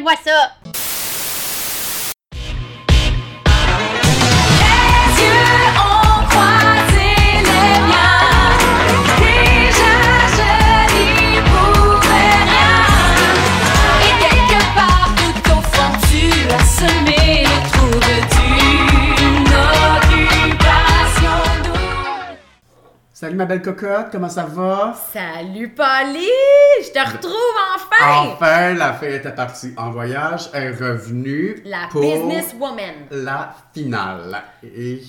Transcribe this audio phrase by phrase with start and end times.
[0.00, 0.54] vois ça.
[23.40, 24.94] Ma belle cocotte, comment ça va?
[25.14, 26.28] Salut, Polly!
[26.84, 27.32] Je te retrouve
[27.74, 28.28] enfin!
[28.34, 33.06] Enfin, la fille était partie en voyage, est revenue La pour businesswoman.
[33.10, 34.42] la finale.
[34.62, 35.00] Et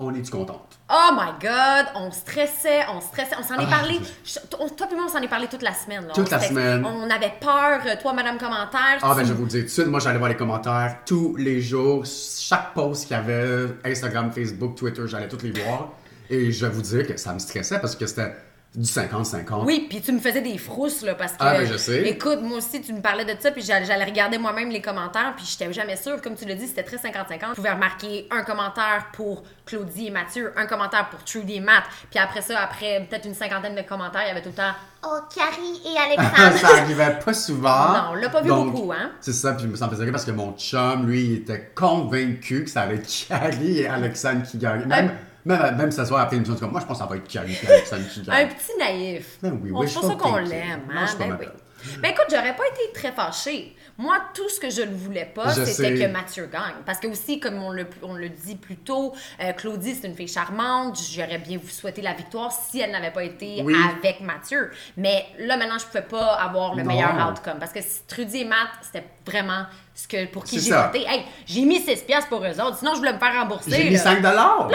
[0.00, 0.78] on est-tu contente?
[0.90, 4.00] Oh my god, on stressait, on stressait, on s'en est Ah, parlé.
[4.24, 6.08] je- on- toi et moi, on s'en est parlé toute la semaine.
[6.08, 6.12] là.
[6.12, 6.84] Toute On la semaine.
[6.84, 8.98] On avait peur, euh, toi, Madame Commentaire.
[9.00, 10.96] Ah ben je vais vous le dire tout de suite, moi j'allais voir les commentaires
[11.06, 15.90] tous les jours, chaque post qu'il y avait, Instagram, Facebook, Twitter, j'allais tous les voir.
[16.30, 18.32] Et je vais vous dire que ça me stressait parce que c'était
[18.74, 19.64] du 50-50.
[19.64, 21.38] Oui, puis tu me faisais des frousses, là, parce que...
[21.40, 22.08] Ah, ben, je sais.
[22.08, 25.46] Écoute, moi aussi, tu me parlais de ça, puis j'allais regarder moi-même les commentaires, puis
[25.46, 26.20] j'étais jamais sûre.
[26.20, 27.50] Comme tu l'as dit, c'était très 50-50.
[27.50, 31.84] Je pouvais remarquer un commentaire pour Claudie et Mathieu, un commentaire pour Trudy et Matt,
[32.10, 34.72] puis après ça, après peut-être une cinquantaine de commentaires, il y avait tout le temps
[35.06, 36.58] «Oh, Carrie et Alexandre!
[36.60, 37.92] ça arrivait pas souvent.
[37.92, 39.12] Non, on l'a pas vu Donc, beaucoup, hein?
[39.20, 42.64] C'est ça, puis ça me faisait rire parce que mon chum, lui, il était convaincu
[42.64, 44.58] que ça allait être Carrie et Alexandre qui.
[44.58, 45.12] Même,
[45.44, 47.56] même, même ce soir après l'émission, comme moi, je pense que ça va être Carrie
[47.68, 48.48] Alexandre qui Un gagnent.
[48.48, 49.38] petit naïf.
[49.42, 51.06] Ben oui, On- oui, c'est je ça suis qu'on l'aime, hein?
[51.18, 51.46] Ben oui.
[52.02, 53.74] Ben écoute, j'aurais pas été très fâchée.
[53.96, 56.74] Moi, tout ce que je ne voulais pas, c'était que Mathieu gagne.
[56.84, 60.16] Parce que aussi, comme on le, on le dit plus tôt, euh, Claudie, c'est une
[60.16, 60.98] fille charmante.
[61.12, 63.74] J'aurais bien vous souhaité la victoire si elle n'avait pas été Oui.
[63.96, 64.72] avec Mathieu.
[64.96, 66.88] Mais là, maintenant, je pouvais pas avoir le Non.
[66.88, 67.58] meilleur outcome.
[67.60, 67.78] Parce que
[68.08, 71.04] Trudy et Matt, c'était vraiment ce que, pour qui j'ai voté.
[71.06, 72.78] Hey, j'ai mis 6 piastres pour eux autres.
[72.78, 73.70] Sinon, je voulais me faire rembourser.
[73.70, 73.98] J'ai mis là.
[74.02, 74.68] 5 dollars.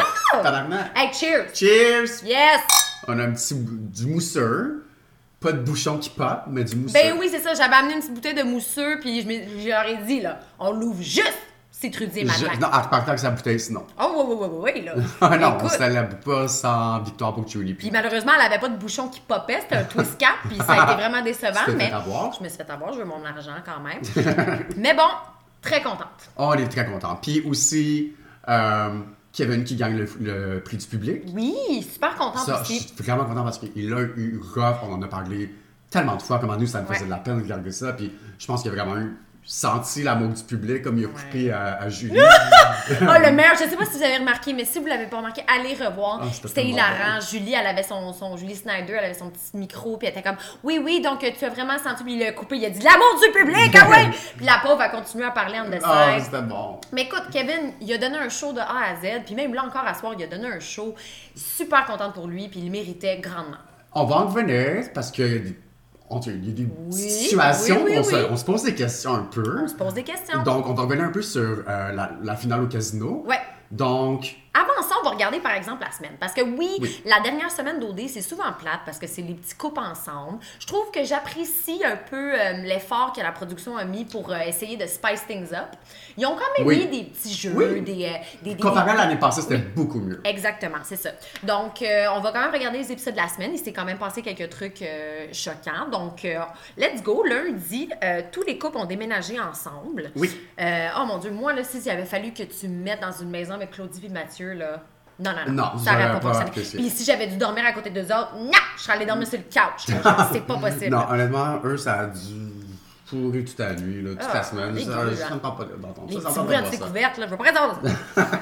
[0.96, 1.48] Hey, cheers!
[1.54, 2.24] Cheers!
[2.24, 2.62] Yes!
[3.08, 4.86] On a un petit du mousseux.
[5.40, 6.94] Pas de bouchon qui pop, mais du mousseux.
[6.94, 7.54] Ben oui, c'est ça.
[7.54, 11.38] J'avais amené une petite bouteille de mousseux, puis je j'aurais dit, là, on l'ouvre juste
[11.80, 12.60] si Trudy et Je-.
[12.60, 13.86] Non, en partant avec sa bouteille, sinon.
[14.02, 14.94] Oh, oui, oui, oui, oui, oui, là.
[15.22, 17.74] Ah non, on Écoute, se la bout pas sans victoire pour Julie.
[17.74, 20.74] Puis malheureusement, elle avait pas de bouchon qui popait, c'était un twist cap, puis ça
[20.74, 21.60] a été vraiment décevant.
[21.66, 22.34] Tu t'es mais fait avoir.
[22.34, 24.66] je me suis fait avoir, je veux mon argent quand même.
[24.78, 25.08] mais bon,
[25.62, 26.30] très contente.
[26.38, 27.18] Oh, on est très contents.
[27.22, 28.14] Puis aussi,
[28.50, 29.00] euh,
[29.32, 31.22] Kevin qui gagne le, le prix du public.
[31.34, 31.54] Oui,
[31.84, 35.08] super contente Ça, je suis vraiment content parce qu'il a eu rough, on en a
[35.08, 35.54] parlé
[35.90, 37.06] tellement de fois, comment nous, ça me faisait Ouais.
[37.06, 37.94] de la peine de regarder ça.
[37.94, 41.52] Puis je pense qu'il a vraiment eu senti l'amour du public, comme il a coupé
[41.52, 42.20] à, à Julie.
[42.20, 45.18] Oh, le meilleur, je sais pas si vous avez remarqué, mais si vous l'avez pas
[45.18, 46.22] remarqué, allez revoir.
[46.22, 47.20] Ah, c'était hilarant.
[47.20, 50.28] Julie, elle avait son, son, Julie Snyder, elle avait son petit micro, puis elle était
[50.28, 52.82] comme, oui, oui, donc tu as vraiment senti, puis il a coupé, il a dit,
[52.82, 54.10] l'amour du public, ah ouais!
[54.38, 56.80] Puis la pauvre a continué à parler en the Ah, c'était bon.
[56.92, 59.64] Mais écoute, Kevin, il a donné un show de A à Z, puis même là
[59.64, 60.96] encore à soir, il a donné un show.
[61.36, 63.58] Super contente pour lui, puis il méritait grandement.
[63.94, 65.56] On va en revenir parce qu'il
[66.10, 68.22] a on- il y a des Oui, situations oui, oui, où on, se, oui.
[68.32, 69.60] on se pose des questions un peu.
[69.64, 70.44] On se pose des questions.
[70.44, 73.24] Donc, on va revenir un peu sur euh, la, la finale au casino.
[73.28, 73.40] Ouais.
[73.72, 76.18] Donc, Avant ça, on va regarder par exemple la semaine.
[76.20, 77.02] Parce que oui, Oui.
[77.06, 80.40] la dernière semaine d'OD, c'est souvent plate parce que c'est les petits coupes ensemble.
[80.60, 84.40] Je trouve que j'apprécie un peu euh, l'effort que la production a mis pour euh,
[84.46, 85.70] essayer de spice things up.
[86.18, 86.88] Ils ont quand même Oui.
[86.90, 87.82] mis des petits jeux, Oui.
[87.82, 88.10] des, euh,
[88.44, 90.20] des, des- comparé à l'année passée, c'était beaucoup mieux.
[90.26, 91.12] Exactement, c'est ça.
[91.44, 93.52] Donc, euh, on va quand même regarder les épisodes de la semaine.
[93.54, 94.84] Il s'est quand même passé quelques trucs
[95.32, 95.88] choquants.
[95.92, 96.28] Donc,
[96.78, 97.24] let's go.
[97.24, 97.90] Lundi,
[98.32, 100.12] tous les couples ont déménagé ensemble.
[100.16, 100.30] Oui.
[100.60, 103.30] Oh mon Dieu, moi, là, si il avait fallu que tu me mettes dans une
[103.30, 104.82] maison avec Claudie et Mathieu, là.
[105.20, 105.64] Non, non, non.
[105.74, 106.50] Non, ça pas pas fonctionné.
[106.50, 106.80] apprécié.
[106.80, 109.38] Puis si j'avais dû dormir à côté d'eux autres, non, je serais allée dormir sur
[109.38, 109.86] le couch.
[110.32, 110.92] C'est pas possible.
[110.92, 112.20] Non, honnêtement, eux, ça a dû
[113.10, 114.78] pourrir toute la nuit, là, toute Ah, la semaine.
[114.80, 116.30] Ça, ça me tente pas d'entendre ça.
[116.32, 116.86] Ça me tente pas ça.
[116.86, 117.82] couvertes, là, je veux pas entendre.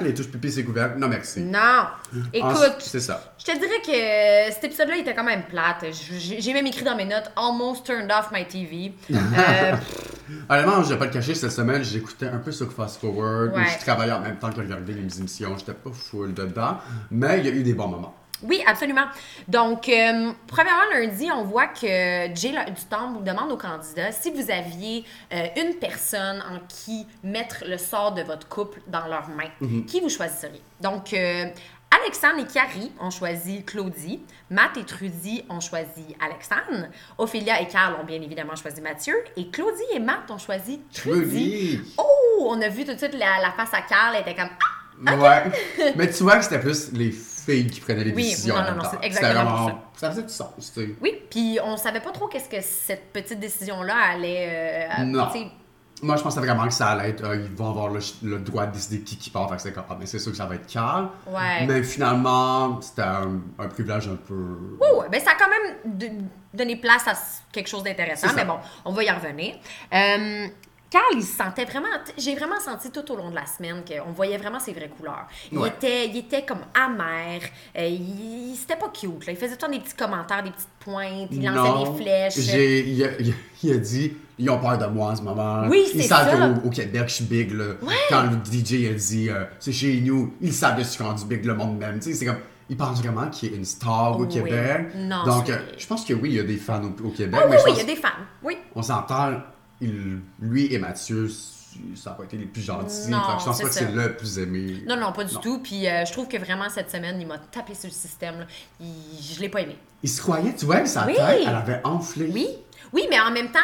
[0.02, 0.96] Les touches pipi, c'est couvert.
[0.98, 1.40] Non, merci.
[1.40, 1.84] Non.
[2.32, 3.34] Écoute, C'est ça.
[3.38, 5.84] je te dirais que cet épisode-là il était quand même plate.
[5.92, 8.92] J'ai même écrit dans mes notes Almost turned off my TV.
[9.18, 9.74] Euh,
[10.50, 13.62] Honnêtement, je vais pas le cacher, cette semaine, j'écoutais un peu sur Fast Forward, Ouais.
[13.78, 15.56] je travaillais en même temps que je regardais les émissions.
[15.56, 16.76] J'étais pas full dedans,
[17.10, 18.14] mais il y a eu des bons moments.
[18.42, 19.06] Oui, absolument.
[19.48, 21.86] Donc, euh, premièrement, lundi, on voit que
[22.34, 27.64] Jay du Temple demande aux candidats si vous aviez euh, une personne en qui mettre
[27.66, 29.86] le sort de votre couple dans leurs mains, Mhm.
[29.86, 30.62] qui vous choisisseriez?
[30.80, 31.46] Donc, euh,
[32.02, 34.20] Alexandre et Carrie ont choisi Claudie.
[34.50, 36.88] Matt et Trudy ont choisi Alexandre.
[37.16, 39.14] Ophélia et Carl ont bien évidemment choisi Mathieu.
[39.36, 41.78] Et Claudie et Matt ont choisi Trudy.
[41.80, 41.80] Trudy!
[41.96, 42.46] Oh!
[42.50, 44.14] On a vu tout de suite la, la face à Carl.
[44.14, 44.50] Elle était comme
[45.06, 45.16] Ah!
[45.16, 45.92] Ouais.
[45.96, 47.10] mais tu vois que c'était plus les
[47.52, 48.54] filles qui prenaient les Oui, décisions.
[48.56, 50.94] non, non, non, c'est exactement vraiment- Ça faisait du sens, tu sais.
[51.00, 54.88] Oui, puis on savait pas trop qu'est-ce que cette petite décision-là allait.
[55.00, 55.28] euh, Non.
[56.00, 57.24] Moi, je pensais vraiment que ça allait être.
[57.24, 59.48] euh, ils vont avoir le, le droit de décider qui qui part.
[59.50, 61.08] Fait que c'est comme, ah, mais c'est sûr que ça va être Carl.
[61.26, 61.66] Ouais.
[61.66, 64.76] Mais finalement, c'était un, un privilège un peu.
[64.80, 67.14] Oh, ben ça a quand même donné place à
[67.50, 68.34] quelque chose d'intéressant, ça.
[68.36, 69.56] mais bon, on va y revenir.
[69.92, 70.46] Euh,
[70.90, 71.88] Carl, il se sentait vraiment.
[72.16, 75.26] J'ai vraiment senti tout au long de la semaine qu'on voyait vraiment ses vraies couleurs.
[75.52, 75.68] Il, Ouais.
[75.68, 77.40] était, il était comme amer.
[77.76, 79.26] euh, il C'était pas cute.
[79.26, 79.32] Là.
[79.32, 81.28] Il faisait tout le temps des petits commentaires, des petites pointes.
[81.30, 82.36] Il lançait Non, des flèches.
[82.38, 85.64] Il a, il il dit, ils ont peur de moi en ce moment.
[85.68, 86.36] Oui, Ils c'est savent ça.
[86.60, 87.52] qu'au au Québec, je suis big.
[87.52, 87.74] Là.
[88.08, 91.24] Quand le DJ a dit, euh, c'est chez nous, ils savent que je suis rendu
[91.26, 91.98] big, le monde même.
[92.00, 92.38] Tu sais, c'est comme,
[92.70, 94.28] ils pensent vraiment qu'il est une star au Oui.
[94.28, 94.86] Québec.
[94.96, 97.38] Non, Donc, euh, je pense que oui, il y a des fans au, au Québec.
[97.42, 98.08] Ah oui, mais oui, pense- il y a des fans.
[98.42, 98.56] Oui.
[98.74, 99.32] on s'entend,
[99.80, 101.28] il- lui et Mathieu,
[101.94, 103.08] ça n'a pas été les plus gentils.
[103.10, 104.82] Non, je pense pas que c'est le plus aimé.
[104.86, 105.40] Non, non, pas du Non.
[105.40, 105.58] tout.
[105.62, 108.40] Puis euh, je trouve que vraiment cette semaine, il m'a tapé sur le système.
[108.40, 108.46] là.
[108.80, 108.86] Il-
[109.34, 109.76] Je l'ai pas aimé.
[110.02, 111.14] Il se croyait, tu vois, sa Oui.
[111.14, 112.30] tête, elle avait enflé.
[112.32, 112.48] Oui,
[112.92, 113.58] oui, mais en même temps,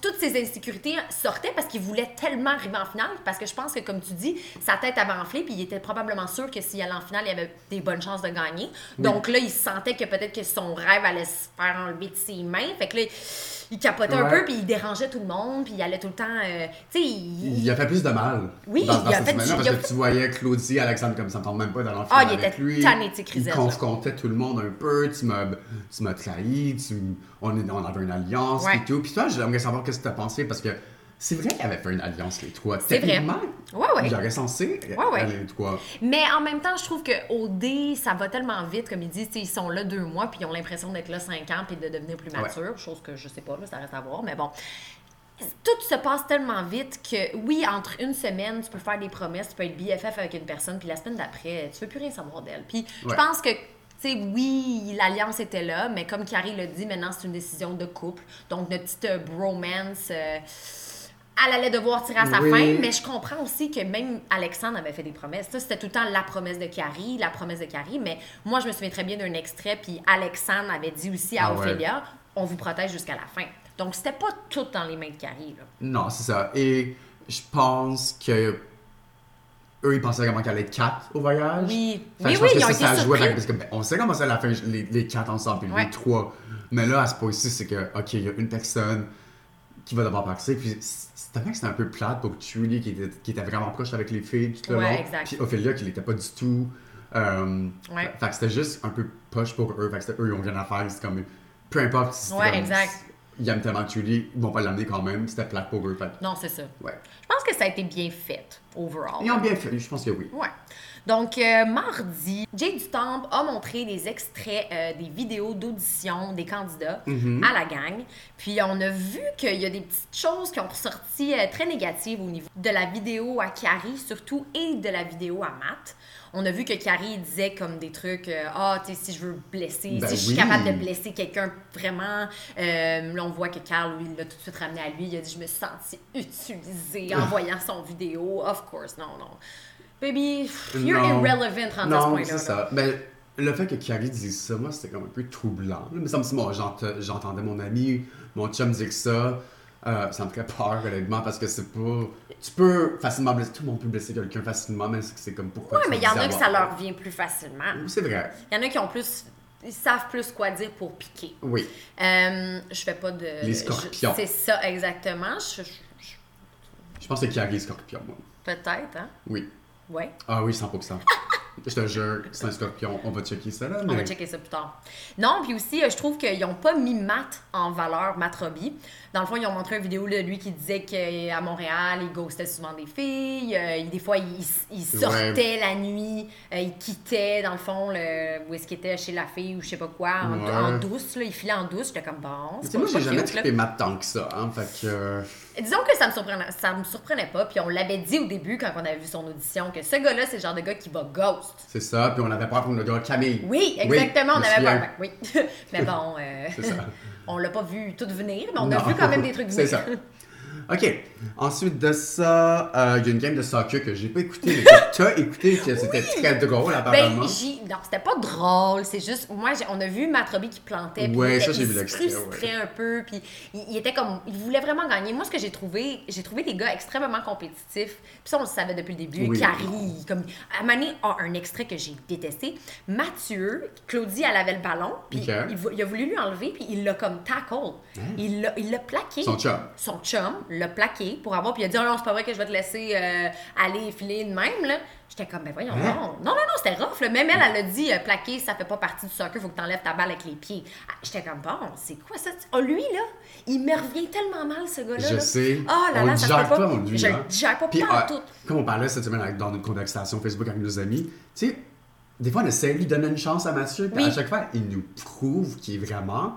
[0.00, 3.10] toutes ces insécurités sortaient parce qu'il voulait tellement arriver en finale.
[3.24, 5.80] Parce que je pense que, comme tu dis, sa tête avait enflé, puis il était
[5.80, 8.68] probablement sûr que s'il allait en finale, il avait des bonnes chances de gagner.
[8.98, 12.42] Donc là, il sentait que peut-être que son rêve allait se faire enlever de ses
[12.42, 12.74] mains.
[12.78, 13.02] Fait que là,
[13.72, 16.12] il capotait un peu, puis il dérangeait tout le monde, puis il allait tout le
[16.14, 16.24] temps.
[16.44, 17.58] euh, tu sais, il.
[17.62, 18.50] Il a fait plus de mal.
[18.66, 20.78] Oui, dans, dans il a cette fait semaine-là, du- parce a que tu voyais Claudie
[20.80, 22.80] Alexandre comme ça me tente même pas d'aller en Ah, il avec était lui.
[22.82, 25.08] tanné de Il confrontait tout le monde un peu.
[25.16, 26.76] Tu m'as trahi.
[26.76, 27.00] Tu,
[27.42, 28.76] on, est- on avait une alliance Ouais.
[28.76, 29.00] et tout.
[29.02, 30.70] Puis toi, j'aimerais savoir qu'est-ce que tu as pensé parce que
[31.22, 32.78] c'est vrai qu'ils avaient fait une alliance les trois.
[32.80, 33.18] C'est vrai.
[33.18, 34.14] Ouais, ouais.
[34.14, 35.20] Auraient censé Ouais, ouais.
[35.20, 35.78] aller les trois.
[36.00, 39.08] Mais en même temps, je trouve que au D, ça va tellement vite, comme ils
[39.10, 41.76] disent, ils sont là deux mois, puis ils ont l'impression d'être là cinq ans, puis
[41.76, 44.34] de devenir plus mature, chose que je sais pas, là, ça reste à voir, mais
[44.34, 44.48] bon.
[45.64, 49.48] Tout se passe tellement vite que, oui, entre une semaine, tu peux faire des promesses,
[49.48, 52.10] tu peux être BFF avec une personne, puis la semaine d'après, tu veux plus rien
[52.10, 52.62] savoir d'elle.
[52.68, 53.16] Puis je Ouais.
[53.16, 53.48] pense que,
[54.00, 57.84] sais, oui, l'alliance était là, mais comme Carrie l'a dit, maintenant, c'est une décision de
[57.86, 58.22] couple.
[58.48, 60.08] Donc, notre petite euh, bromance...
[60.10, 60.38] euh,
[61.46, 62.50] elle allait devoir tirer à sa Oui.
[62.50, 65.48] fin, mais je comprends aussi que même Alexandre avait fait des promesses.
[65.50, 68.60] Ça, c'était tout le temps la promesse de Carrie, la promesse de Carrie, mais moi,
[68.60, 71.58] je me souviens très bien d'un extrait, puis Alexandre avait dit aussi à Ah ouais.
[71.60, 72.02] Ophélia,
[72.36, 73.48] on vous protège jusqu'à la fin.
[73.78, 75.64] Donc, c'était pas tout dans les mains de Carrie, là.
[75.80, 76.50] Non, c'est ça.
[76.54, 76.94] Et
[77.26, 78.60] je pense que
[79.84, 81.64] eux, ils pensaient comment qu'elle allait être quatre au voyage.
[81.68, 82.02] Oui.
[82.18, 83.22] Fait que Oui, je pense oui, que ils ont ça, été ça a joué surpris.
[83.22, 85.60] avec- parce que, ben, on sait comment c'est à la fin, les, les quatre ensemble,
[85.60, 85.84] puis Ouais.
[85.84, 86.36] les trois.
[86.70, 89.06] Mais là, à ce point-ci, c'est que, OK, il y a une personne
[89.84, 92.90] qui va devoir partir, puis c'était vrai que c'était un peu plate pour Trudy, qui
[92.90, 94.98] était, qui était vraiment proche avec les filles tout le Ouais, long.
[95.04, 95.26] exact.
[95.26, 96.68] Puis Ophélia, qui l'était pas du tout.
[97.16, 98.12] Euh, Ouais.
[98.20, 99.90] Fait que c'était juste un peu poche pour eux.
[99.90, 100.84] Fait que c'était eux, ils ont rien à faire.
[100.88, 101.24] C'est comme,
[101.70, 102.90] peu importe si Ouais, exact.
[103.62, 105.26] Tellement Trudy, ils vont pas l'amener quand même.
[105.28, 105.98] C'était plate pour eux.
[106.20, 106.62] Non, c'est ça.
[106.82, 106.98] ouais.
[107.22, 109.20] Je pense que ça a été bien fait, overall.
[109.22, 110.28] Ils ont bien fait, je pense que oui.
[110.32, 110.48] Ouais.
[111.06, 117.02] Donc, euh, mardi, Jay Dutombe a montré des extraits euh, des vidéos d'audition des candidats
[117.06, 117.42] Mhm.
[117.42, 118.04] à la gang.
[118.36, 121.64] Puis, on a vu qu'il y a des petites choses qui ont ressorti euh, très
[121.64, 125.96] négatives au niveau de la vidéo à Carrie, surtout, et de la vidéo à Matt.
[126.32, 129.26] On a vu que Carrie disait comme des trucs, euh, ah, tu sais, si je
[129.26, 130.36] veux blesser, Ben si je suis oui.
[130.36, 132.28] capable de blesser quelqu'un vraiment.
[132.56, 135.06] Euh, là, on voit que Carl, lui, il l'a tout de suite ramené à lui.
[135.08, 138.42] Il a dit, je me suis senti utilisé en voyant son vidéo.
[138.44, 139.30] Of course, non, non.
[140.00, 141.24] Baby, you're Non.
[141.24, 142.24] irrelevant en ce Non, point-là.
[142.24, 142.68] c'est ça.
[142.72, 142.94] Mais
[143.36, 145.88] le fait que Carrie dise ça, moi, c'était comme un peu troublant.
[145.92, 148.02] Mais ça me dit, moi, j'ent- j'entendais mon ami,
[148.36, 149.40] mon chum dire que ça.
[149.86, 152.06] Euh, ça me ferait peur, honnêtement, parce que c'est pas.
[152.42, 153.52] Tu peux facilement blesser.
[153.52, 155.78] Tout le monde peut blesser quelqu'un facilement, mais c'est c'est comme pourquoi.
[155.78, 157.64] Ouais, tu mais il y en a que ça leur vient plus facilement.
[157.86, 158.30] C'est vrai.
[158.50, 159.24] Il y en a qui ont plus.
[159.62, 161.34] Ils savent plus quoi dire pour piquer.
[161.42, 161.68] Oui.
[162.00, 163.26] Euh, je fais pas de.
[163.44, 164.12] Les scorpions.
[164.16, 165.38] C'est ça, exactement.
[165.38, 165.68] Je- je-
[166.00, 166.14] je-
[167.02, 168.16] Je pense que Carrie est scorpion, moi.
[168.44, 169.08] Peut-être, hein?
[169.26, 169.48] Oui.
[169.90, 170.10] Ouais.
[170.28, 170.98] Ah oui, 100%.
[171.66, 173.00] Je te jure, c'est un scorpion.
[173.04, 173.78] On va checker ça, là.
[173.82, 173.96] On Mais...
[173.96, 174.80] va checker ça plus tard.
[175.18, 178.72] Non, puis aussi, euh, je trouve qu'ils n'ont pas mis Matt en valeur, Matt Robbie.
[179.12, 182.12] Dans le fond, ils ont montré une vidéo de lui qui disait qu'à Montréal, il
[182.12, 183.56] ghostait souvent des filles.
[183.56, 184.24] euh, des fois, il,
[184.70, 188.96] il sortait la nuit, euh, il quittait, dans le fond, le, où est-ce qu'il était
[188.96, 190.50] chez la fille ou je sais pas quoi, en, Ouais.
[190.52, 191.16] en douce.
[191.16, 191.88] Là, il filait en douce.
[191.88, 192.60] J'étais comme bon.
[192.62, 194.48] C'est moi, j'ai jamais trippé Matt tant que ça, hein.
[194.54, 194.86] Fait que.
[194.86, 195.22] euh,
[195.60, 197.46] Disons que ça me surprenait, ça me surprenait pas.
[197.46, 200.22] Puis on l'avait dit au début quand on avait vu son audition que ce gars-là,
[200.26, 201.54] c'est le genre de gars qui va ghost.
[201.66, 203.42] C'est ça, puis on avait peur pour le gars Camille.
[203.44, 204.88] Oui, exactement, on avait peur.
[205.00, 205.10] Oui.
[205.72, 206.74] mais bon, euh, C'est ça.
[207.32, 209.54] on l'a pas vu tout venir, mais on a vu quand même des trucs venir.
[209.54, 209.84] C'est ça.
[210.68, 211.04] OK.
[211.36, 214.56] Ensuite de ça, euh, il y a une game de soccer que j'ai pas écouté,
[214.56, 217.20] mais que tu as écouté, que c'était très drôle apparemment.
[217.20, 217.28] Ben,
[217.68, 221.16] non, c'était pas drôle, c'est juste, moi, on a vu Matt Robbie qui plantait, puis
[221.16, 223.20] Ouais, il, ça, j'ai il vu se l'extrait, frustrait un peu, puis
[223.54, 225.12] il, il était comme, il voulait vraiment gagner.
[225.12, 228.46] Moi, ce que j'ai trouvé, j'ai trouvé des gars extrêmement compétitifs, puis ça, on le
[228.46, 229.26] savait depuis le début.
[229.28, 229.38] Oui.
[229.38, 230.22] Carrie, comme,
[230.58, 232.54] à Mané a un extrait que j'ai détesté.
[232.88, 236.84] Mathieu, Claudie, elle avait le ballon, puis il, il a voulu lui enlever, puis il
[236.84, 237.74] l'a comme tackle.
[238.16, 239.22] Il l'a il l'a plaqué.
[239.22, 239.58] Son chum.
[239.76, 242.24] Son chum, l'a plaqué pour avoir, puis il a dit, oh non, c'est pas vrai
[242.24, 243.28] que je vais te laisser euh,
[243.64, 244.78] aller filer de même, là.
[245.08, 245.94] J'étais comme, ben voyons, Hein?
[245.94, 246.00] non.
[246.18, 247.08] Non, non, non, c'était rough, là.
[247.08, 249.56] Même elle, elle a dit, euh, plaquer, ça fait pas partie du soccer, faut que
[249.56, 250.62] t'enlèves ta balle avec les pieds.
[250.88, 252.30] Ah, J'étais comme, bon, c'est quoi ça?
[252.52, 253.00] Oh, lui, là,
[253.46, 255.08] il me revient tellement mal, ce gars-là.
[255.08, 255.20] Je là.
[255.20, 255.58] sais.
[255.64, 256.66] Oh là on là, ça peut pas, pas.
[256.68, 256.98] on lui.
[256.98, 257.20] Je hein.
[257.22, 258.20] le digère pas, Puis, euh, tout.
[258.46, 261.04] Comme on parlait cette semaine dans une conversation Facebook avec nos amis,
[261.34, 261.56] tu sais,
[262.18, 264.10] des fois on essaie de lui donner une chance à Mathieu, puis Oui.
[264.10, 266.34] à chaque fois il nous prouve qu'il est vraiment.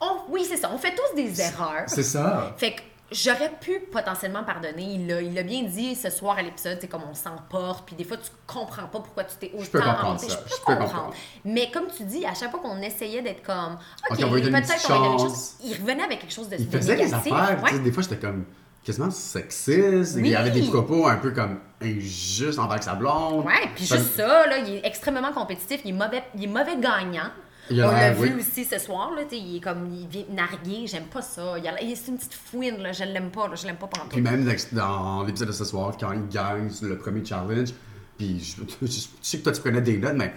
[0.00, 0.70] On- oui, c'est ça.
[0.72, 1.82] On fait tous des erreurs.
[1.86, 2.54] C'est ça.
[2.56, 4.82] Fait que j'aurais pu potentiellement pardonner.
[4.82, 8.04] Il l'a, il bien dit ce soir à l'épisode, c'est comme on s'emporte, puis des
[8.04, 10.76] fois tu comprends pas pourquoi tu t'es autant peux comprendre ça, Je peux, je peux
[10.76, 11.14] comprendre.
[11.44, 14.40] Mais comme tu dis, à chaque fois qu'on essayait d'être comme OK, peut-être qu'on va
[14.40, 14.82] donner chance.
[14.82, 17.78] chance, il revenait avec quelque chose de, Il de faisait des affaires, Ouais.
[17.78, 18.44] des fois j'étais comme
[18.84, 23.44] quasiment sexiste, il y avait des propos un peu comme injustes envers sa blonde.
[23.44, 26.76] Ouais, puis juste ça, là, il est extrêmement compétitif, il est mauvais, il est mauvais
[26.78, 27.30] gagnant.
[27.70, 28.40] Il On l'a vu oui.
[28.40, 31.58] aussi ce soir, là, il est comme, il vient narguer, j'aime pas ça.
[31.58, 33.86] Il a- il- c'est une petite fouine, là, je l'aime pas, là, je l'aime pas
[33.86, 37.70] pendant Puis même dans l'épisode de ce soir, quand il gagne le premier challenge,
[38.16, 40.32] puis je, je- je sais que toi tu prenais des notes, mais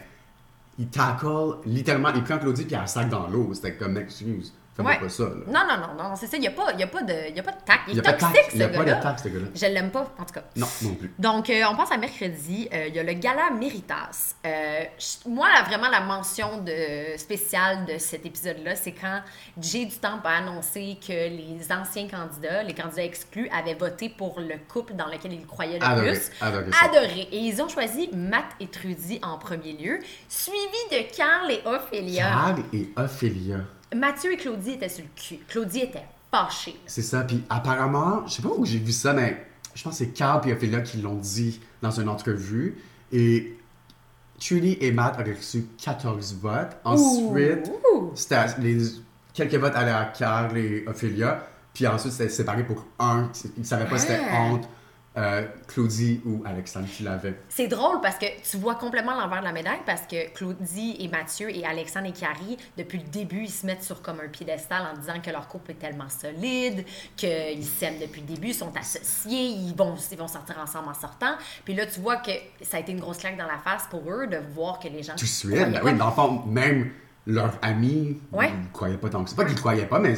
[0.78, 3.52] il tackle littéralement, il prend Claudie puis elle sac dans l'eau.
[3.54, 5.00] C'était comme excuse, fais-moi Ouais.
[5.00, 5.24] pas ça.
[5.24, 5.30] Là.
[5.48, 7.40] Non, non, non, non, c'est ça, il n'y a, pas- y a, pas de- y
[7.40, 7.82] a pas de tact.
[7.88, 9.28] Il est n'y a pas de toxique, ce il n'y a pas de tact, ce
[9.30, 9.46] gars-là.
[9.56, 10.44] Je l'aime pas, en tout cas.
[10.56, 11.14] Non, non plus.
[11.20, 12.68] Donc, euh, on passe à mercredi.
[12.74, 14.36] Euh, Il y a le gala Méritas.
[14.46, 14.84] Euh,
[15.28, 19.22] moi, là, vraiment, la mention de, spéciale de cet épisode-là, c'est quand
[19.60, 24.40] Jay du Temple a annoncé que les anciens candidats, les candidats exclus, avaient voté pour
[24.40, 26.32] le couple dans lequel ils croyaient le Adoré, plus.
[26.42, 26.66] adoré.
[26.84, 27.28] Adoré.
[27.32, 30.58] Et ils ont choisi Matt et Trudy en premier lieu, suivi
[30.92, 32.24] de Carl et Ophélia.
[32.24, 33.58] Carl et Ophélia.
[33.96, 35.40] Mathieu et Claudie étaient sur le cul.
[35.48, 36.80] Claudie était fâchée.
[36.86, 37.22] C'est ça.
[37.24, 40.48] Puis apparemment, je sais pas où j'ai vu ça, mais je pense que c'est Carl
[40.48, 42.78] et Ophélia qui l'ont dit dans une entrevue.
[43.12, 43.58] Et
[44.40, 46.78] Trudy et Matt avaient reçu 14 votes.
[46.84, 47.72] Ensuite,
[48.16, 48.78] c'était les,
[49.34, 51.46] quelques votes allaient à Carl et Ophélia.
[51.74, 53.30] Puis ensuite, c'était séparé pour un.
[53.58, 54.58] Ils ne savaient pas si c'était Ah.
[55.18, 57.36] Euh, Claudie ou Alexandre qui l'avait.
[57.50, 61.10] C'est drôle parce que tu vois complètement l'envers de la médaille parce que Claudie et
[61.10, 64.84] Mathieu et Alexandre et Carrie, depuis le début, ils se mettent sur comme un piédestal
[64.94, 66.86] en disant que leur couple est tellement solide,
[67.18, 70.94] qu'ils s'aiment depuis le début, ils sont associés, ils vont, ils vont sortir ensemble en
[70.94, 71.36] sortant.
[71.66, 74.10] Puis là, tu vois que ça a été une grosse claque dans la face pour
[74.10, 75.14] eux de voir que les gens.
[75.18, 75.52] Tout de suite.
[75.56, 76.90] Ben oui, dans le fond, même
[77.28, 78.50] leurs amis Ouais.
[78.50, 79.36] ne croyaient pas tant que ça.
[79.36, 80.16] Pas qu'ils ne croyaient pas, mais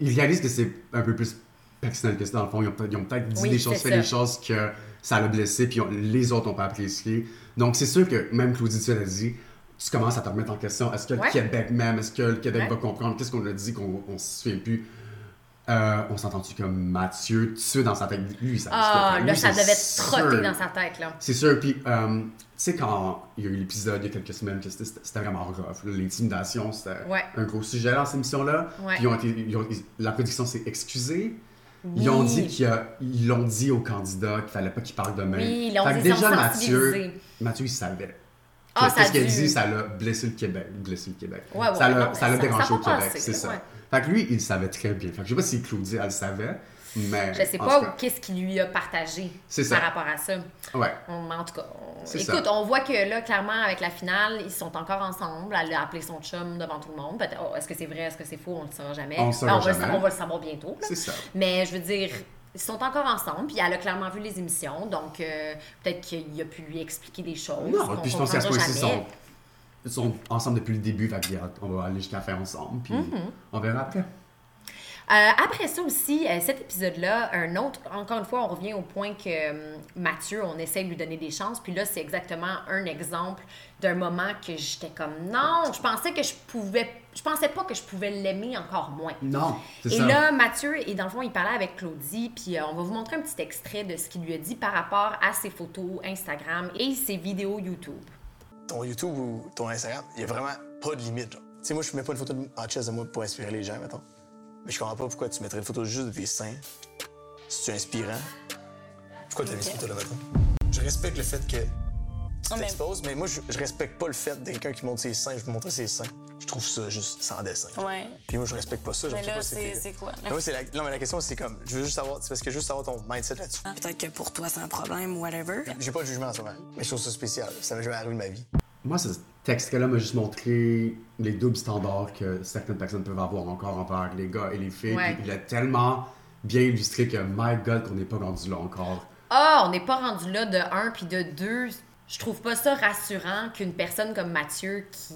[0.00, 1.36] ils réalisent que c'est un peu plus
[1.88, 2.38] personnel que ça.
[2.38, 2.72] Dans le fond, ils ont
[3.04, 3.96] peut-être, dit Oui, des choses, fait ça.
[3.96, 4.70] des choses que
[5.02, 7.26] ça l'a blessé, puis on- les autres n'ont pas apprécié.
[7.56, 9.34] Donc, c'est sûr que même Claudie Duel a dit
[9.76, 10.92] tu commences à te remettre en question.
[10.94, 11.26] Est-ce que Ouais.
[11.26, 13.16] le Québec même, est-ce que le Québec va comprendre?
[13.16, 14.86] Qu'est-ce qu'on a dit qu'on on se souvient plus?
[15.68, 19.72] Euh, on s'entend-tu comme Mathieu, suite dans sa tête, lui, ça Ah, là, ça devait
[19.96, 21.16] trotter dans sa tête, là.
[21.18, 24.12] C'est sûr, puis euh, tu sais, quand il y a eu l'épisode il y a
[24.12, 25.56] quelques semaines, que c'était- vraiment rough.
[25.86, 27.24] L'intimidation, c'était Ouais.
[27.36, 28.68] un gros sujet dans cette émission-là.
[28.82, 28.94] Ouais.
[28.96, 31.34] Puis ils ont été- ils ont- ils- la production s'est excusée.
[31.96, 35.14] Ils ont dit qu'il a- ils l'ont dit aux candidats qu'il fallait pas qu'ils parlent
[35.16, 35.40] de même.
[35.40, 37.10] Oui, ils l'ont Fait que dit, déjà, Mathieu.
[37.40, 38.16] Mathieu, il savait.
[38.74, 40.66] Ah, Qu'est-ce qu'il dû- dit, ça l'a blessé le Québec.
[40.82, 41.42] Blessé le Québec.
[41.54, 43.62] Ouais, ouais, ça l'a dérangé au Québec, c'est ça.
[43.90, 45.10] Fait que lui, il savait très bien.
[45.12, 46.58] Fait que je sais pas si Claudie, elle le savait,
[46.96, 47.34] mais.
[47.34, 49.30] Je sais pas qu'est-ce qu'il lui a partagé
[49.70, 50.34] par rapport à ça.
[50.74, 50.92] Ouais.
[51.08, 52.52] On- en tout cas, on- écoute, ça.
[52.52, 55.56] on voit que là, clairement, avec la finale, ils sont encore ensemble.
[55.60, 57.18] Elle a appelé son chum devant tout le monde.
[57.18, 59.16] Peut-être, oh, est-ce que c'est vrai, est-ce que c'est faux, on ne le saura jamais.
[59.18, 59.56] On va,
[59.94, 60.76] on va le savoir bientôt.
[60.82, 61.12] C'est ça.
[61.34, 62.10] Mais je veux dire,
[62.54, 66.40] ils sont encore ensemble, puis elle a clairement vu les émissions, donc euh, peut-être qu'il
[66.40, 67.70] a pu lui expliquer des choses.
[67.72, 69.04] Non, puis je pense qu'à ce comprendra point-ci,
[69.86, 71.08] ils sont, ensemble depuis le début.
[71.08, 71.20] Fait
[71.62, 73.20] on va aller jusqu'à la fin ensemble, puis Mm-hmm.
[73.52, 74.04] on verra après.
[75.10, 78.80] Euh, après ça aussi, euh, cet épisode-là, un autre, encore une fois, on revient au
[78.80, 81.60] point que euh, Mathieu, on essaie de lui donner des chances.
[81.60, 83.42] Puis là, c'est exactement un exemple
[83.80, 87.74] d'un moment que j'étais comme non, je pensais que je pouvais, je pensais pas que
[87.74, 89.12] je pouvais l'aimer encore moins.
[89.20, 90.06] Non, Et ça.
[90.06, 92.94] là, Mathieu, et dans le fond, il parlait avec Claudie, puis euh, on va vous
[92.94, 96.00] montrer un petit extrait de ce qu'il lui a dit par rapport à ses photos
[96.02, 98.00] Instagram et ses vidéos YouTube.
[98.68, 100.48] ton YouTube ou ton Instagram, il y a vraiment
[100.80, 101.32] pas de limite.
[101.32, 103.50] Tu sais, moi, je mets pas une photo de- en chest de moi pour inspirer
[103.50, 104.00] les gens, mettons.
[104.64, 106.54] Mais je comprends pas pourquoi tu mettrais une photo juste de tes seins.
[107.48, 108.18] Si tu es inspirant,
[109.28, 110.16] pourquoi tu as mis cette photo-là, mettons?
[110.72, 111.68] Je respecte le fait que tu
[112.50, 115.14] mais- t'exposes, mais moi, je, je respecte pas le fait de quelqu'un qui montre ses
[115.14, 116.04] seins, je veux montrer ses seins.
[116.40, 117.68] Je trouve ça juste sans dessin.
[117.78, 118.06] Ouais.
[118.26, 119.08] Puis moi, je respecte pas ça.
[119.08, 120.12] je Mais là, c'est c'est quoi?
[120.28, 120.62] Non, mais c'est la...
[120.74, 122.84] non, mais la question, c'est comme, je veux juste savoir, c'est parce que juste savoir
[122.84, 123.62] ton mindset là-dessus.
[123.62, 125.62] Peut-être que pour toi, c'est un problème, whatever.
[125.78, 127.50] J'ai pas de jugement en ce moment, mais je trouve ça spécial.
[127.60, 128.44] Ça m'est jamais arrivé de ma vie.
[128.84, 128.98] Moi,
[129.44, 134.10] ce texte-là m'a juste montré les doubles standards que certaines personnes peuvent avoir encore envers
[134.16, 134.94] les gars et les filles.
[134.96, 135.18] Ouais.
[135.22, 136.06] Il a tellement
[136.42, 139.06] bien illustré que, my God, qu'on n'est pas rendu là encore.
[139.28, 141.68] Ah, on n'est pas rendu là de un puis de deux.
[142.08, 145.14] Je trouve pas ça rassurant qu'une personne comme Mathieu qui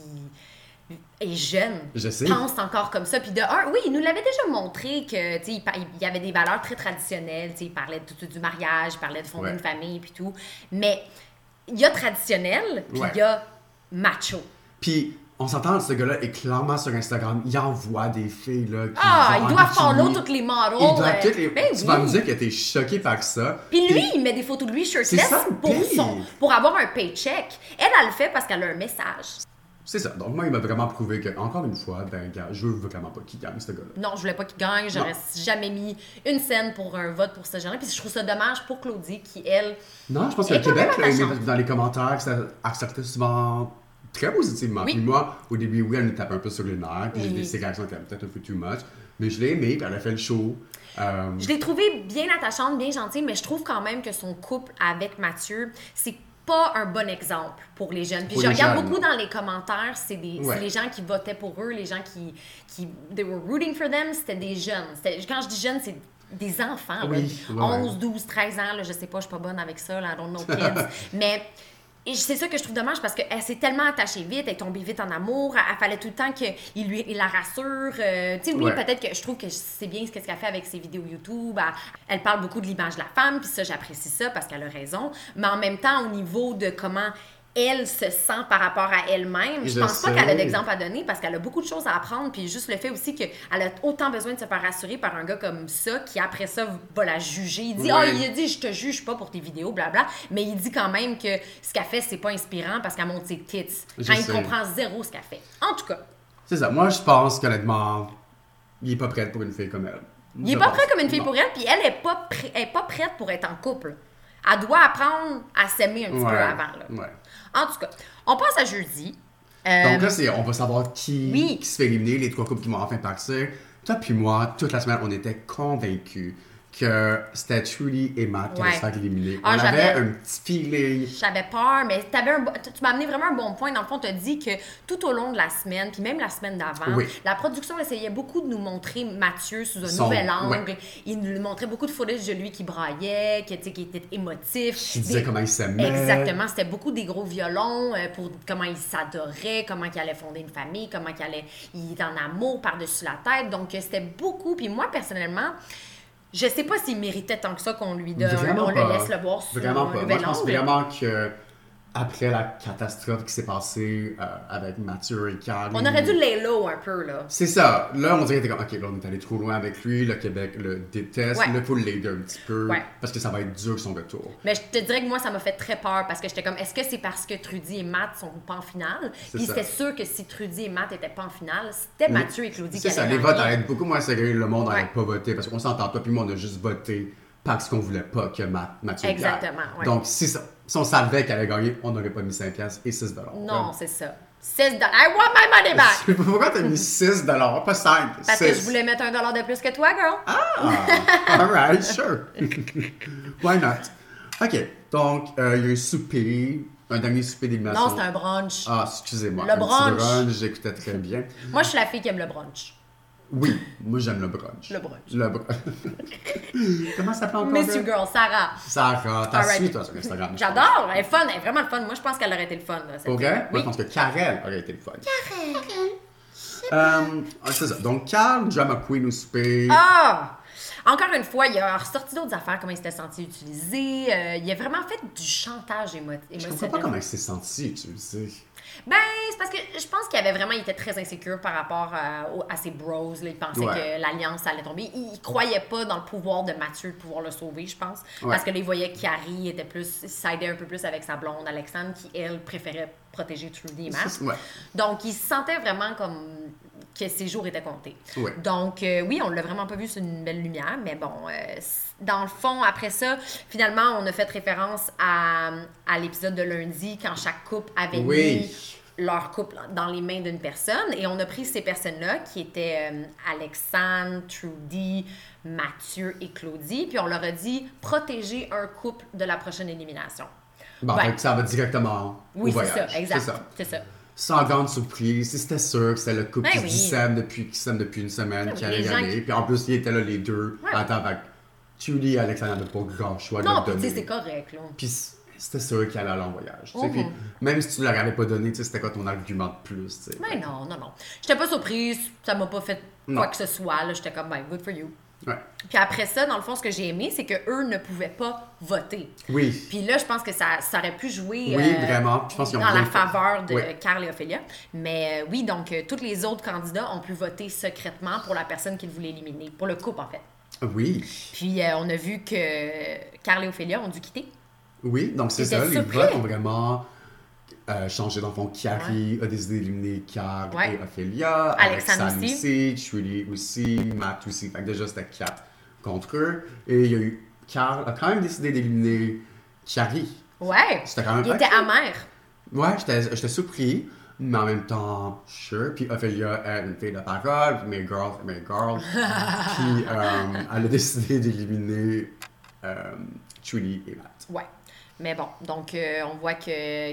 [1.21, 2.27] est jeune, Je sais.
[2.27, 3.21] pense encore comme ça.
[3.21, 6.03] Puis de un, oui, il nous l'avait déjà montré que, tu sais, il, par- il
[6.03, 7.53] y avait des valeurs très traditionnelles.
[7.61, 9.53] Il parlait tout, du mariage, il parlait de fonder Ouais.
[9.55, 10.35] une famille, puis tout.
[10.71, 11.03] Mais
[11.67, 13.11] il y a traditionnel, puis Ouais.
[13.15, 13.43] il y a
[13.93, 14.43] macho.
[14.81, 17.43] Puis, on s'entend, ce gars-là est clairement sur Instagram.
[17.47, 18.89] Il envoie des filles, là.
[18.89, 20.79] Qui Ah, il doit follow toutes les models.
[20.81, 21.49] Il doit toutes les...
[21.49, 21.87] ben tu oui.
[21.87, 23.59] vas me dire que t'es choqué par ça.
[23.71, 27.59] Puis lui, il met des photos de lui shirtless pour, son, pour avoir un paycheck.
[27.79, 29.45] Elle, elle le fait parce qu'elle a un message.
[29.85, 30.11] C'est ça.
[30.11, 33.21] Donc, moi, il m'a vraiment prouvé que, encore une fois, ben, je veux vraiment pas
[33.25, 34.03] qu'il gagne, ce gars-là.
[34.03, 34.91] Non, je voulais pas qu'il gagne.
[34.91, 37.79] J'aurais jamais mis une scène pour un vote pour ce genre-là.
[37.79, 39.77] Puis je trouve ça dommage pour Claudie qui, elle,
[40.11, 41.07] Non, je pense que le Québec, là,
[41.47, 43.73] dans les commentaires, ça acceptait souvent
[44.13, 44.83] très positivement.
[44.85, 44.95] Oui.
[44.95, 47.29] Puis moi, au début, oui, elle me tape un peu sur les nerfs, puis j'ai
[47.29, 47.35] Oui.
[47.35, 48.81] des ses réactions étaient peut-être un peu too much.
[49.21, 50.57] Mais je l'ai aimé, puis elle a fait le show.
[51.01, 54.35] Euh, Je l'ai trouvée bien attachante, bien gentille, mais je trouve quand même que son
[54.35, 56.15] couple avec Mathieu, c'est
[56.47, 58.25] pas un bon exemple pour les jeunes.
[58.27, 60.55] Puis Pour je regarde jeunes, beaucoup dans les commentaires, c'est des Ouais.
[60.57, 62.35] c'est les gens qui votaient pour eux, les gens qui
[62.75, 64.87] qui they were rooting for them, c'était des jeunes.
[65.29, 65.97] Quand je dis jeunes, c'est
[66.33, 67.07] des enfants, là.
[67.09, 69.79] Oui, ouais, 11, 12, 13 ans, là, je sais pas, je suis pas bonne avec
[69.79, 70.83] ça, là, I don't know kids.
[71.13, 71.43] mais
[72.11, 74.57] et c'est ça que je trouve dommage parce qu'elle s'est tellement attachée vite, elle est
[74.57, 77.93] tombée vite en amour, elle, elle fallait tout le temps qu'il lui, il la rassure.
[78.01, 78.75] euh, tu sais, oui, Ouais.
[78.75, 81.59] peut-être que je trouve que c'est bien ce qu'elle fait avec ses vidéos YouTube.
[81.59, 81.65] Elle,
[82.09, 84.69] elle parle beaucoup de l'image de la femme, puis ça, j'apprécie ça parce qu'elle a
[84.69, 85.11] raison.
[85.37, 87.09] Mais en même temps, au niveau de comment
[87.67, 90.77] elle se sent par rapport à elle-même, je Je pense pas qu'elle a d'exemple à
[90.77, 92.31] donner parce qu'elle a beaucoup de choses à apprendre.
[92.33, 95.25] Puis juste le fait aussi qu'elle a autant besoin de se faire rassurer par un
[95.25, 97.63] gars comme ça qui, après ça, va la juger.
[97.63, 98.15] Il dit, ah, Ouais.
[98.17, 100.07] il a dit, je te juge pas pour tes vidéos, blabla.
[100.31, 101.29] Mais il dit quand même que
[101.63, 103.67] ce qu'elle fait, c'est pas inspirant parce qu'elle monte ses tits.
[103.99, 104.33] Je Quand il sais.
[104.33, 105.41] comprend zéro ce qu'elle fait.
[105.61, 105.99] En tout cas,
[106.47, 106.71] C'est ça.
[106.71, 108.09] Moi, je pense qu'honnêtement,
[108.83, 110.01] il est pas prêt pour une fille comme elle.
[110.41, 110.77] Il est Je pas pense.
[110.77, 111.25] prêt comme une fille Non.
[111.25, 113.97] pour elle, puis elle est pas, elle est pas prête pour être en couple.
[114.53, 116.31] Elle doit apprendre à s'aimer un petit Ouais.
[116.31, 116.59] peu avant.
[116.79, 116.87] Là.
[116.91, 117.13] Ouais.
[117.55, 117.91] En tout cas,
[118.27, 119.19] on passe à jeudi.
[119.67, 121.59] Euh, Donc là, c'est, on va savoir qui, oui.
[121.61, 123.49] qui se fait éliminer, les trois couples qui vont enfin partir.
[123.85, 126.35] Toi puis moi, toute la semaine, on était convaincus
[126.79, 129.41] que c'était Trudy et Matt qui allaient se faire éliminer.
[129.43, 131.07] Ah, on avait j'avais- un petit feeling.
[131.09, 133.73] J'avais peur, mais t'avais un tu m'as amené vraiment un bon point.
[133.73, 134.51] Dans le fond, tu as dit que
[134.87, 137.07] tout au long de la semaine, puis même la semaine d'avant, Oui.
[137.25, 140.65] la production essayait beaucoup de nous montrer Mathieu sous un Son- nouvel angle.
[140.69, 140.79] ouais.
[141.07, 144.77] Il nous montrait beaucoup de footage de lui qui braillait, qui, qui était émotif.
[144.77, 145.87] Qui disait comment il s'aimait.
[145.89, 150.41] Exactement, c'était beaucoup des gros violons euh, pour comment il s'adorait, comment il allait fonder
[150.41, 153.51] une famille, comment il allait il est en amour par-dessus la tête.
[153.51, 155.51] Donc euh, c'était beaucoup puis moi personnellement,
[156.33, 158.85] je sais pas s'il méritait tant que ça qu'on lui donne Vraiment on pas.
[158.85, 160.03] le laisse le voir sur Vraiment pas.
[160.03, 161.31] Moi, je pense vraiment que
[162.01, 165.75] après la catastrophe qui s'est passée euh, avec Mathieu et Carly.
[165.75, 167.25] On aurait dû lay low un peu là.
[167.29, 167.91] C'est ça.
[167.95, 170.05] Là, on dirait que OK, là, on est allé trop loin avec lui.
[170.05, 171.41] Le Québec le déteste.
[171.41, 171.47] Ouais.
[171.55, 172.69] Il faut l'aider un petit peu.
[172.69, 172.83] Ouais.
[173.01, 174.31] Parce que ça va être dur son retour.
[174.45, 176.57] Mais je te dirais que moi, ça m'a fait très peur parce que j'étais comme,
[176.57, 179.13] est-ce que c'est parce que Trudy et Matt sont pas en finale?
[179.35, 182.51] Puis c'était sûr que si Trudy et Matt étaient pas en finale, c'était Mathieu et
[182.51, 184.33] Claudie qui C'est ça, les votes allaient être beaucoup moins sérieux.
[184.33, 184.91] Le monde n'allait Ouais.
[184.95, 185.35] pas voter.
[185.35, 187.13] Parce qu'on s'entend, toi puis moi, on a juste voté
[187.45, 189.09] parce qu'on voulait pas que Ma- Mathieu.
[189.09, 189.63] Exactement.
[189.85, 192.83] Donc, si, ça- si on savait qu'elle allait gagner, on n'aurait pas mis 5 piastres
[192.85, 193.35] et 6 dollars.
[193.35, 194.15] Non, c'est ça.
[194.39, 194.91] 6 dollars.
[194.93, 196.17] I want my money back!
[196.25, 198.17] Pourquoi t'as mis 6 dollars, pas 5?
[198.27, 200.19] Parce que je voulais mettre un dollar de plus que toi, girl.
[200.27, 202.27] Ah, alright, sure.
[203.43, 203.89] Why not?
[204.43, 204.57] OK,
[204.93, 207.89] donc, euh, il y a un souper, un dernier souper d'élimination.
[207.89, 208.65] Non, c'est un brunch.
[208.69, 209.47] Ah, excusez-moi.
[209.47, 209.97] Le un brunch.
[209.97, 211.25] brunch, j'écoutais très bien.
[211.51, 212.75] Moi, je suis la fille qui aime le brunch.
[213.31, 214.71] Oui, moi j'aime le brunch.
[214.71, 215.13] Le brunch.
[215.13, 215.47] Le brunch.
[216.97, 217.53] Comment ça s'appelle encore?
[217.53, 217.85] Miss You?
[217.85, 218.51] Girl, Sarah.
[218.67, 219.57] Sarah, t'as Alright.
[219.57, 220.31] suivi toi sur Instagram.
[220.33, 221.81] je J'adore, elle est fun, elle est vraiment le fun.
[221.83, 222.77] Moi, je pense qu'elle aurait été le fun.
[222.79, 223.07] là, cette?
[223.07, 223.17] Moi,
[223.53, 223.59] Oui.
[223.61, 224.93] je pense que Karel aurait été le fun.
[226.73, 227.75] Euh, ah, c'est ça.
[227.77, 229.69] Donc, Carl, drama queen au souper.
[229.71, 230.35] Ah!
[230.87, 234.13] Encore une fois, il a ressorti d'autres affaires, comment il s'était senti utilisé.
[234.13, 236.71] Euh, il a vraiment fait du chantage émo- je comprends émotionnel.
[236.71, 238.29] pas comment il s'est senti, tu le sais.
[238.87, 238.97] Ben,
[239.31, 242.29] c'est parce que je pense qu'il avait vraiment, il était très insécure par rapport à,
[242.35, 243.13] au- à ses bros.
[243.23, 243.29] là.
[243.29, 243.75] Il pensait Ouais.
[243.99, 244.91] que l'alliance allait tomber.
[244.95, 247.99] Il, il croyait pas dans le pouvoir de Mathieu de pouvoir le sauver, je pense.
[248.23, 248.31] Ouais.
[248.31, 251.17] Parce que là, il voyait que Carrie était plus, s'aidait un peu plus avec sa
[251.17, 254.19] blonde Alexandre, qui elle préférait protéger Trudy et Matt.
[254.23, 254.35] Ouais.
[254.75, 256.27] Donc, il se sentait vraiment comme
[256.99, 257.97] que ses jours étaient comptés.
[258.17, 258.35] Ouais.
[258.43, 261.61] Donc, euh, oui, on l'a vraiment pas vu sur une belle lumière, mais bon, euh,
[262.01, 265.51] dans le fond, après ça, finalement, on a fait référence à,
[265.87, 268.41] à l'épisode de lundi quand chaque couple avait Oui.
[268.41, 272.41] mis leur couple dans les mains d'une personne et on a pris ces personnes-là qui
[272.41, 275.07] étaient euh, Alexandre, Trudy,
[275.45, 280.25] Mathieu et Claudie, puis on leur a dit protéger un couple de la prochaine élimination.
[280.83, 281.15] Bon, Ouais.
[281.17, 283.31] ça va directement Oui, c'est ça, exact.
[283.57, 283.79] C'est ça.
[284.21, 286.71] Sans grande surprise, c'était sûr que c'était le couple Ben qui oui.
[286.71, 289.15] se depuis, qui depuis une semaine, Ben qui allait gagner.
[289.15, 290.59] qui- Puis en plus, ils étaient là les deux.
[290.65, 290.71] Ouais.
[290.75, 291.19] Attends, fait que
[291.85, 293.91] Julie et Alexandre n'avaient pas grand choix Non, de donner.
[293.95, 294.59] c'est correct, là.
[294.77, 294.91] Puis
[295.39, 296.73] c'était sûr qu'il allait aller en voyage.
[296.93, 297.07] Puis
[297.41, 299.55] même si tu ne leur avais pas donné, tu sais, c'était quoi ton argument de
[299.63, 300.11] plus?
[300.21, 300.91] Mais non, non, non.
[301.23, 303.21] J'étais pas surprise, ça m'a pas fait Non.
[303.21, 303.93] quoi que ce soit.
[303.95, 304.91] J'étais comme, ben, good for you.
[305.27, 305.35] Ouais.
[305.69, 308.09] Puis après ça, dans le fond, ce que j'ai aimé, c'est que eux ne pouvaient
[308.17, 309.11] pas voter.
[309.29, 309.51] Oui.
[309.69, 312.29] Puis là, je pense que ça, ça aurait pu jouer Oui, euh, vraiment.
[312.31, 313.63] Je pense qu'ils ont dans la faveur de Oui.
[313.81, 314.39] Carl et Ophélia.
[314.73, 318.45] Mais euh, oui, donc euh, tous les autres candidats ont pu voter secrètement pour la
[318.45, 320.21] personne qu'ils voulaient éliminer, pour le couple en fait.
[320.75, 321.05] Oui.
[321.33, 324.27] Puis euh, on a vu que Carl et Ophélia ont dû quitter.
[324.85, 325.65] Oui, donc c'est ça.
[325.65, 326.87] Les votes ont vraiment
[327.69, 327.89] euh,
[328.29, 330.75] le fond, Carrie a décidé d'éliminer Carl Ouais.
[330.75, 331.51] et Ophélia.
[331.53, 332.75] Alexandre Alexandre aussi.
[332.91, 333.93] Trudy aussi.
[333.95, 334.51] Matt aussi.
[334.51, 335.43] Fait que déjà, c'était quatre
[335.83, 336.49] contre eux.
[336.67, 337.27] Et il y a eu.
[337.47, 339.21] Carl a quand même décidé d'éliminer
[339.67, 340.23] Carrie.
[340.41, 340.83] Ouais.
[340.85, 341.25] C'était quand même.
[341.27, 341.93] Il était amer.
[342.53, 345.75] Ouais, j'étais surpris, mais en même temps, sure.
[345.75, 348.81] Puis est une fille de parole, girls, c'est mes girls.
[348.93, 352.13] puis euh, elle a décidé d'éliminer
[352.65, 352.93] euh,
[353.45, 354.27] Trudy et Matt.
[354.31, 354.47] Ouais.
[355.01, 356.93] Mais bon, donc euh, on voit que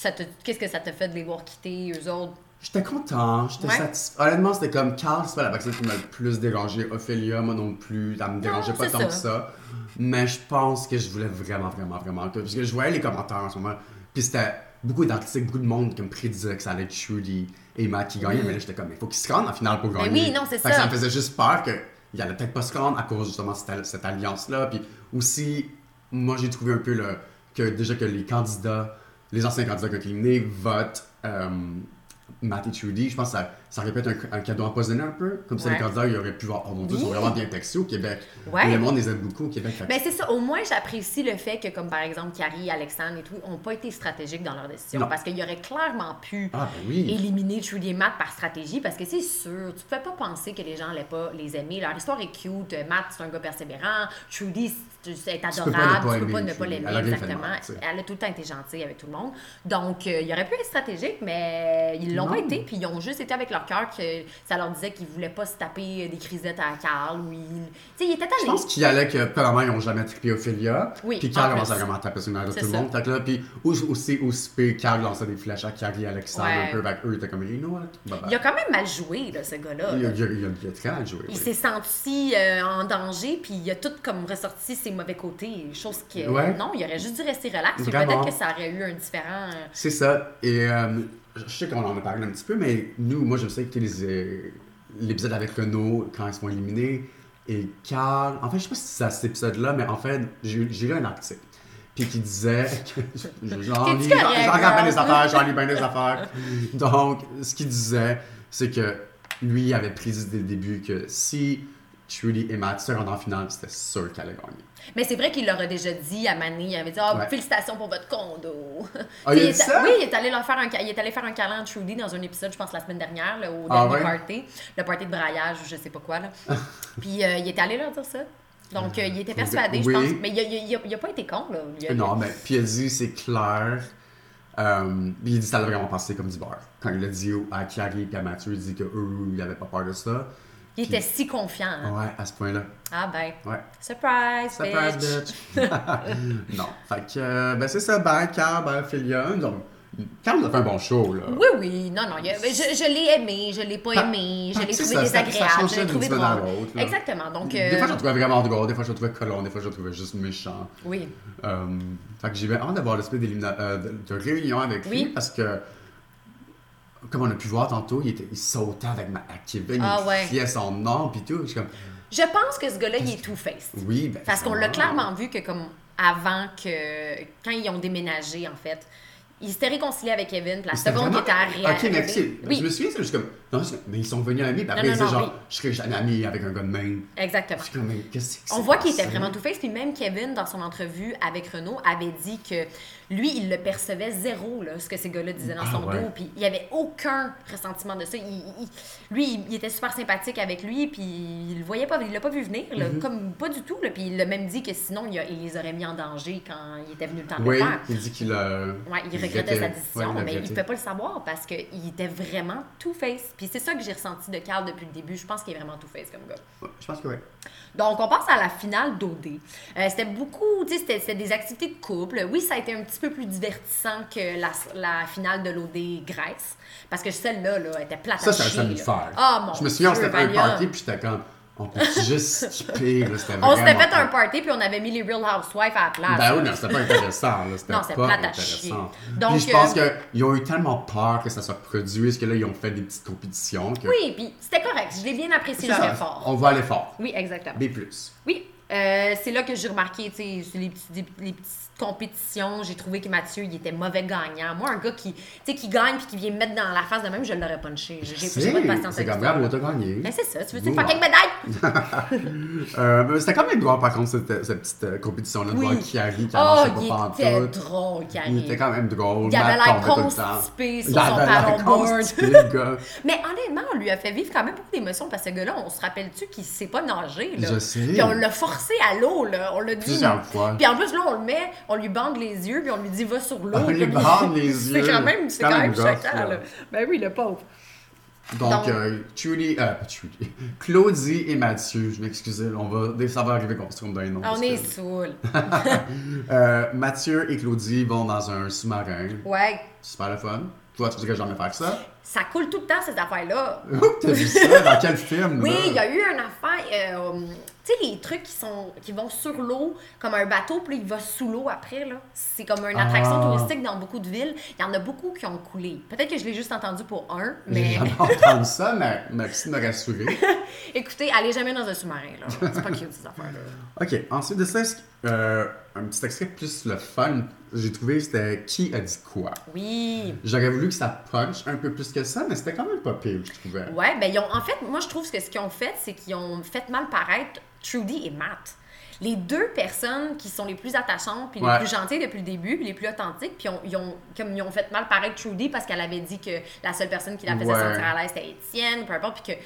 [0.00, 0.22] ça te...
[0.44, 2.32] qu'est-ce que ça te fait de les voir quitter, eux autres?
[2.60, 3.76] J'étais content, j'étais Ouais.
[3.76, 4.20] satisfait.
[4.22, 6.86] Honnêtement, c'était comme Carl, c'est pas la personne qui m'a le plus dérangé.
[6.90, 9.04] Ophélia, moi non plus, elle me dérangeait Non, pas tant ça.
[9.06, 9.52] que ça.
[9.98, 12.40] Mais je pense que je voulais vraiment, vraiment, vraiment que.
[12.40, 13.74] Parce que je voyais les commentaires en ce moment,
[14.14, 17.46] puis c'était beaucoup d'articles, beaucoup de monde qui me prédisait que ça allait être Trudy
[17.76, 18.42] et Matt qui gagnaient.
[18.42, 20.08] Mais là, j'étais comme, il faut qu'ils se rendent en finale pour gagner.
[20.08, 20.24] Mm.
[20.24, 20.80] oui, non, c'est Fait que ça.
[20.82, 23.56] ça me faisait juste peur qu'il allait peut-être pas se rendre à cause justement de
[23.58, 24.66] cette, cette alliance-là.
[24.66, 24.80] Puis
[25.14, 25.66] aussi,
[26.10, 27.18] moi, j'ai trouvé un peu le,
[27.54, 28.96] que déjà que les candidats,
[29.32, 31.48] les anciens candidats qui votent euh,
[32.42, 33.10] Matt et Trudy.
[33.10, 35.40] Je pense que ça, ça aurait pu être un, un cadeau empoisonné un peu.
[35.48, 35.74] Comme ça, Ouais.
[35.76, 37.84] les candidats, ils auraient pu voir, oh mon dieu, ils sont vraiment bien textés au
[37.84, 38.20] Québec.
[38.52, 38.70] Ouais.
[38.70, 39.74] Le monde les aime beaucoup au Québec.
[39.78, 43.18] Que- Ben c'est ça, au moins j'apprécie le fait que, comme par exemple Carrie, Alexandre
[43.18, 45.00] et tout, n'ont pas été stratégiques dans leur décision.
[45.00, 45.06] Non.
[45.08, 47.00] Parce qu'il y aurait clairement pu Ah, ben oui.
[47.12, 50.62] éliminer Trudy et Matt par stratégie, parce que c'est sûr, tu pouvais pas penser que
[50.62, 51.80] les gens allaient pas les aimer.
[51.80, 54.72] Leur histoire est cute, Matt c'est un gars persévérant, Trudy
[55.14, 57.38] c'est adorable, ne tu peux pas ne pas l'aimer, exactement.
[57.38, 57.60] mal.
[57.80, 59.30] Elle a tout le temps été gentille avec tout le monde.
[59.64, 62.98] Donc euh, il aurait pu être stratégique, mais ils l'ont pas été, puis ils ont
[63.00, 64.02] juste été avec leur cœur que
[64.48, 67.38] ça leur disait qu'ils voulaient pas se taper des crisettes à Carl, ou ils...
[67.96, 68.52] Tu sais, ils étaient Je tannés.
[68.52, 70.92] pense qu'il y allait que, premièrement, ils n'ont jamais trippé Ophélia.
[71.04, 72.92] Oui, Puis Carl en commençait à vraiment taper sur le nerf de tout le monde.
[72.92, 76.68] Fait que là, puis aussi, aussi, Carl lançait des flèches à Carrie et Alexandre Ouais.
[76.68, 76.82] un peu.
[76.82, 77.80] Fait eux, étaient comme, you know what?
[78.06, 78.30] Bye bye.
[78.30, 79.90] Il a quand même mal joué, là, ce gars-là.
[79.94, 81.20] Il il il il a très mal joué.
[81.28, 81.40] Il oui.
[81.40, 85.98] s'est senti euh, en danger, puis il a tout comme ressorti ses mauvais côtés, chose
[86.12, 86.54] que Ouais.
[86.54, 87.82] non, il aurait juste dû rester relax.
[87.82, 89.48] Peut-être que ça aurait eu un différent.
[89.52, 90.32] euh, C'est ça.
[90.42, 90.88] Et euh,
[91.36, 94.04] je sais qu'on en a parlé un petit peu, mais nous, moi, je sais les,
[94.04, 94.52] euh,
[95.00, 97.08] l'épisode avec Renault quand ils sont éliminés.
[97.48, 100.22] Et Carl, en fait, je sais pas si c'est à cet épisode-là, mais en fait,
[100.42, 101.40] j'ai lu un article.
[101.94, 103.00] Puis qui disait que.
[103.62, 106.28] J'en lis, bien des affaires, j'en lis bien des affaires.
[106.74, 108.20] Donc, ce qu'il disait,
[108.50, 108.96] c'est que
[109.42, 111.60] lui avait prédit dès le début que si
[112.08, 114.64] Trudy et Matt se rendent en finale, c'était sûr qu'elle allait gagner.
[114.94, 116.64] Mais c'est vrai qu'il l'aurait déjà dit à Mané.
[116.66, 117.26] Il avait dit Ah, Ouais.
[117.28, 118.54] félicitations pour votre condo.
[119.24, 119.82] Ah, il a est- ça?
[119.82, 121.96] Oui, il est, allé leur faire un, il est allé faire un câlin à Trudy
[121.96, 124.02] dans un épisode, je pense, la semaine dernière, là, au Ah dernier ouais?
[124.02, 124.44] party.
[124.78, 126.20] Le party de braillage ou je sais pas quoi.
[126.20, 126.30] Là.
[127.00, 128.20] Puis euh, il est allé leur dire ça.
[128.72, 129.92] Donc, euh, il était persuadé, Oui.
[129.94, 130.20] je pense.
[130.20, 131.58] Mais il a, il a- il a pas été con, là.
[131.80, 133.82] Il a- Non, mais puis il a dit, c'est clair.
[134.58, 136.58] Euh, il dit, ça l'a vraiment passé comme du beurre.
[136.80, 138.90] Quand il a dit à Carrie et à Mathieu, il dit qu'eux,
[139.28, 140.28] ils n'avaient pas peur de ça.
[140.76, 141.66] Il était si confiant.
[141.84, 141.92] hein.
[141.92, 142.62] Ouais, à ce point-là.
[142.92, 143.60] Ah ben, Ouais.
[143.80, 145.34] surprise, Surprise, bitch.
[145.56, 145.70] bitch!
[146.56, 146.66] non.
[146.88, 149.22] Fait que, euh, ben c'est ça, ben, Carl, ben, Ophélia.
[149.36, 149.54] Donc,
[150.22, 151.22] Carl a fait un bon show, là.
[151.30, 152.16] Oui, oui, non, non.
[152.22, 154.74] il a- je je l'ai aimé, je l'ai pas Ah, aimé, je ah, l'ai trouvé
[154.74, 156.20] ça, ça- ça désagréable, je l'ai trouvé drôle.
[156.20, 156.72] l'autre.
[156.78, 157.30] Exactement.
[157.32, 159.40] Donc, Des euh, fois, je le trouvais vraiment drôle, des fois, je le trouvais colon,
[159.42, 160.68] des fois, je le trouvais juste méchant.
[160.84, 161.08] oui.
[161.44, 161.66] Euh,
[162.20, 165.12] fait que j'ai hâte d'avoir d'élimina- euh, de, de réunion avec lui Oui.
[165.14, 165.60] parce que,
[167.10, 169.98] comme on a pu voir tantôt, il, était, il sautait avec ma, à Kevin, Ah
[170.02, 170.24] il ouais.
[170.26, 171.46] criait son nom pis tout.
[171.46, 171.66] Je comme,
[172.10, 173.84] Je pense que ce gars-là, il est two-faced.
[173.86, 174.22] oui, ben.
[174.24, 174.72] Parce qu'on l'a vraiment.
[174.72, 175.66] clairement vu que comme
[175.98, 178.86] avant que quand ils ont déménagé en fait,
[179.38, 181.86] il s'était réconcilié avec Kevin, puis la seconde qui vraiment- était arrivée.
[181.86, 182.20] Ok, merci.
[182.42, 184.82] Je me Oui, souviens, c'est juste comme, non, mais ils sont venus amis, puis après,
[184.86, 187.02] Non, ils disaient genre, je serais jamais ami avec un gars de même.
[187.18, 187.58] exactement.
[187.58, 189.68] Je suis comme, mais qu'est-ce que c'est On voit qu'il était vraiment tout face, puis
[189.68, 192.64] même Kevin, dans son entrevue avec Renaud, avait dit que
[193.10, 196.00] lui, il le percevait zéro, là, ce que ces gars-là disaient dans Ah, son ouais.
[196.00, 198.16] dos, puis il n'y avait aucun ressentiment de ça.
[198.16, 198.24] Il-
[198.60, 198.68] il-
[199.10, 202.30] lui, il, était super sympathique avec lui, puis il le voyait pas, il l'a pas
[202.30, 202.98] vu venir, là, Mm-hmm.
[202.98, 205.42] comme pas du tout, là, puis il l'a même dit que sinon, il, a- il
[205.42, 206.54] les aurait mis en danger quand
[206.86, 207.80] il était venu le temps de Oui, le faire.
[207.88, 208.66] il dit qu'il a.
[208.90, 211.88] Ouais, il regrettait sa décision, ouais, mais il ne pouvait pas le savoir parce qu'il
[211.88, 213.32] était vraiment two-face.
[213.36, 215.16] Puis c'est ça que j'ai ressenti de Carl depuis le début.
[215.16, 216.70] Je pense qu'il est vraiment two-face comme gars.
[216.80, 217.14] Je pense que oui.
[217.74, 219.38] Donc, on passe à la finale d'OD.
[219.76, 222.26] Euh, c'était beaucoup, tu sais, c'était, c'était des activités de couple.
[222.32, 226.04] Oui, ça a été un petit peu plus divertissant que la, la finale de l'OD
[226.06, 226.56] Grèce.
[226.90, 228.84] Parce que celle-là, là, était plate Ça, à c'est un chier, samedi là.
[228.84, 229.10] faire.
[229.16, 231.22] Ah, mon Je me souviens, on s'était fait un party, puis j'étais comme,
[231.58, 234.90] On peut juste skipper, là, c'était On s'était fait un party puis on avait mis
[234.90, 236.18] les Real Housewives à la place.
[236.18, 237.56] Ben oui, non, c'était pas intéressant, là.
[237.56, 238.42] C'était Non, pas intéressant.
[238.42, 238.70] chier.
[239.08, 242.18] Puis Donc, je pense euh, qu'ils ont eu tellement peur que ça soit produit, parce
[242.18, 243.72] que là, ils ont fait des petites compétitions.
[243.72, 244.92] Que Oui, puis c'était correct.
[245.00, 246.22] Je l'ai bien apprécié, Ça, le fort.
[246.26, 246.94] On va aller fort.
[247.00, 247.54] Oui, exactement.
[247.58, 247.70] B+.
[248.26, 250.82] Oui, euh, c'est là que j'ai remarqué, tu sais, les, petits-
[251.20, 254.54] les petites compétitions, j'ai trouvé que Mathieu, il était mauvais gagnant.
[254.58, 256.82] Moi, un gars qui, tu sais, qui gagne puis qui vient me mettre dans la
[256.82, 258.00] face de même, je l'aurais punché.
[258.02, 259.94] J'ai pas de patience c'est avec comme on a gagné.
[259.96, 262.16] Ben c'est ça, tu veux une fucking médaille?
[262.78, 265.66] Euh, mais c'était quand même drôle, par contre, cette, cette petite euh, compétition-là, de Oui.
[265.66, 267.50] voir Kiari qui Oh, avançait il pas était pantoute.
[267.64, 268.38] drôle, Il Carrie.
[268.44, 269.28] était quand même drôle.
[269.32, 272.04] Il avait l'air constipé sur Il son paddleboard.
[273.04, 275.54] Mais honnêtement, on lui a fait vivre quand même beaucoup d'émotions parce que ce gars-là,
[275.64, 277.48] on se rappelle-tu qu'il sait pas nager, là?
[277.54, 277.80] Je sais.
[277.80, 279.52] Puis on l'a forcé à l'eau, là.
[279.54, 279.84] On l'a dit.
[279.84, 280.54] Plusieurs fois.
[280.56, 282.88] Puis en plus, là, on le met, on lui bande les yeux, puis on lui
[282.90, 283.52] dit va sur l'eau.
[283.58, 284.86] On lui bande les C'est yeux.
[284.86, 286.40] quand même, c'est Quand quand même même choquant, là.
[286.72, 287.40] Ben oui, le pauvre.
[288.40, 288.98] Donc, Donc- euh,
[289.58, 289.74] euh,
[290.58, 294.10] Claudie et Mathieu, je m'excuse, on va, ça va arriver qu'on se trompe dans les
[294.10, 294.20] noms.
[294.20, 295.10] parce On est que- saoul.
[296.30, 299.08] Euh, Mathieu et Claudie vont dans un sous-marin.
[299.24, 299.60] Ouais.
[299.80, 300.40] Super le fun.
[300.76, 301.78] Toi, tu dirais jamais faire ça?
[302.02, 303.62] Ça coule tout le temps, ces affaires-là.
[304.00, 304.60] T'as vu ça?
[304.60, 305.40] Dans quel film?
[305.42, 307.00] Oui, il y a eu une affaire.
[307.66, 310.84] Tu sais, les trucs qui sont qui vont sur l'eau, comme un bateau, puis il
[310.84, 311.96] va sous l'eau après, là.
[312.14, 313.22] C'est comme une attraction Ah.
[313.36, 314.34] touristique dans beaucoup de villes.
[314.58, 315.82] Il y en a beaucoup qui ont coulé.
[315.88, 319.48] Peut-être que je l'ai juste entendu pour un, J'ai mais jamais entendu ça, mais merci
[319.50, 320.06] de me rassurer.
[320.74, 322.26] écoutez, allez jamais dans un sous-marin, là.
[322.52, 323.40] C'est pas cute, ces affaires-là.
[323.80, 328.44] Ok, ensuite de ça, est-ce euh, un petit extrait plus le fun, j'ai trouvé c'était
[328.46, 329.30] qui a dit quoi?
[329.54, 330.14] Oui.
[330.24, 332.94] J'aurais voulu que ça punch un peu plus que ça, mais c'était quand même pas
[332.94, 333.68] pire, je trouvais.
[333.72, 335.92] Ouais, ben ils ont, en fait, moi je trouve que ce qu'ils ont fait, c'est
[335.92, 338.54] qu'ils ont fait mal paraître Trudy et Matt.
[339.02, 341.52] Les deux personnes qui sont les plus attachantes puis Ouais.
[341.52, 344.40] les plus gentilles depuis le début, puis les plus authentiques, puis ils ont, comme ils
[344.40, 346.30] ont fait mal paraître Trudy parce qu'elle avait dit que
[346.64, 347.60] la seule personne qui la faisait Ouais.
[347.60, 349.40] sentir à l'aise c'était Étienne, peu importe, puis que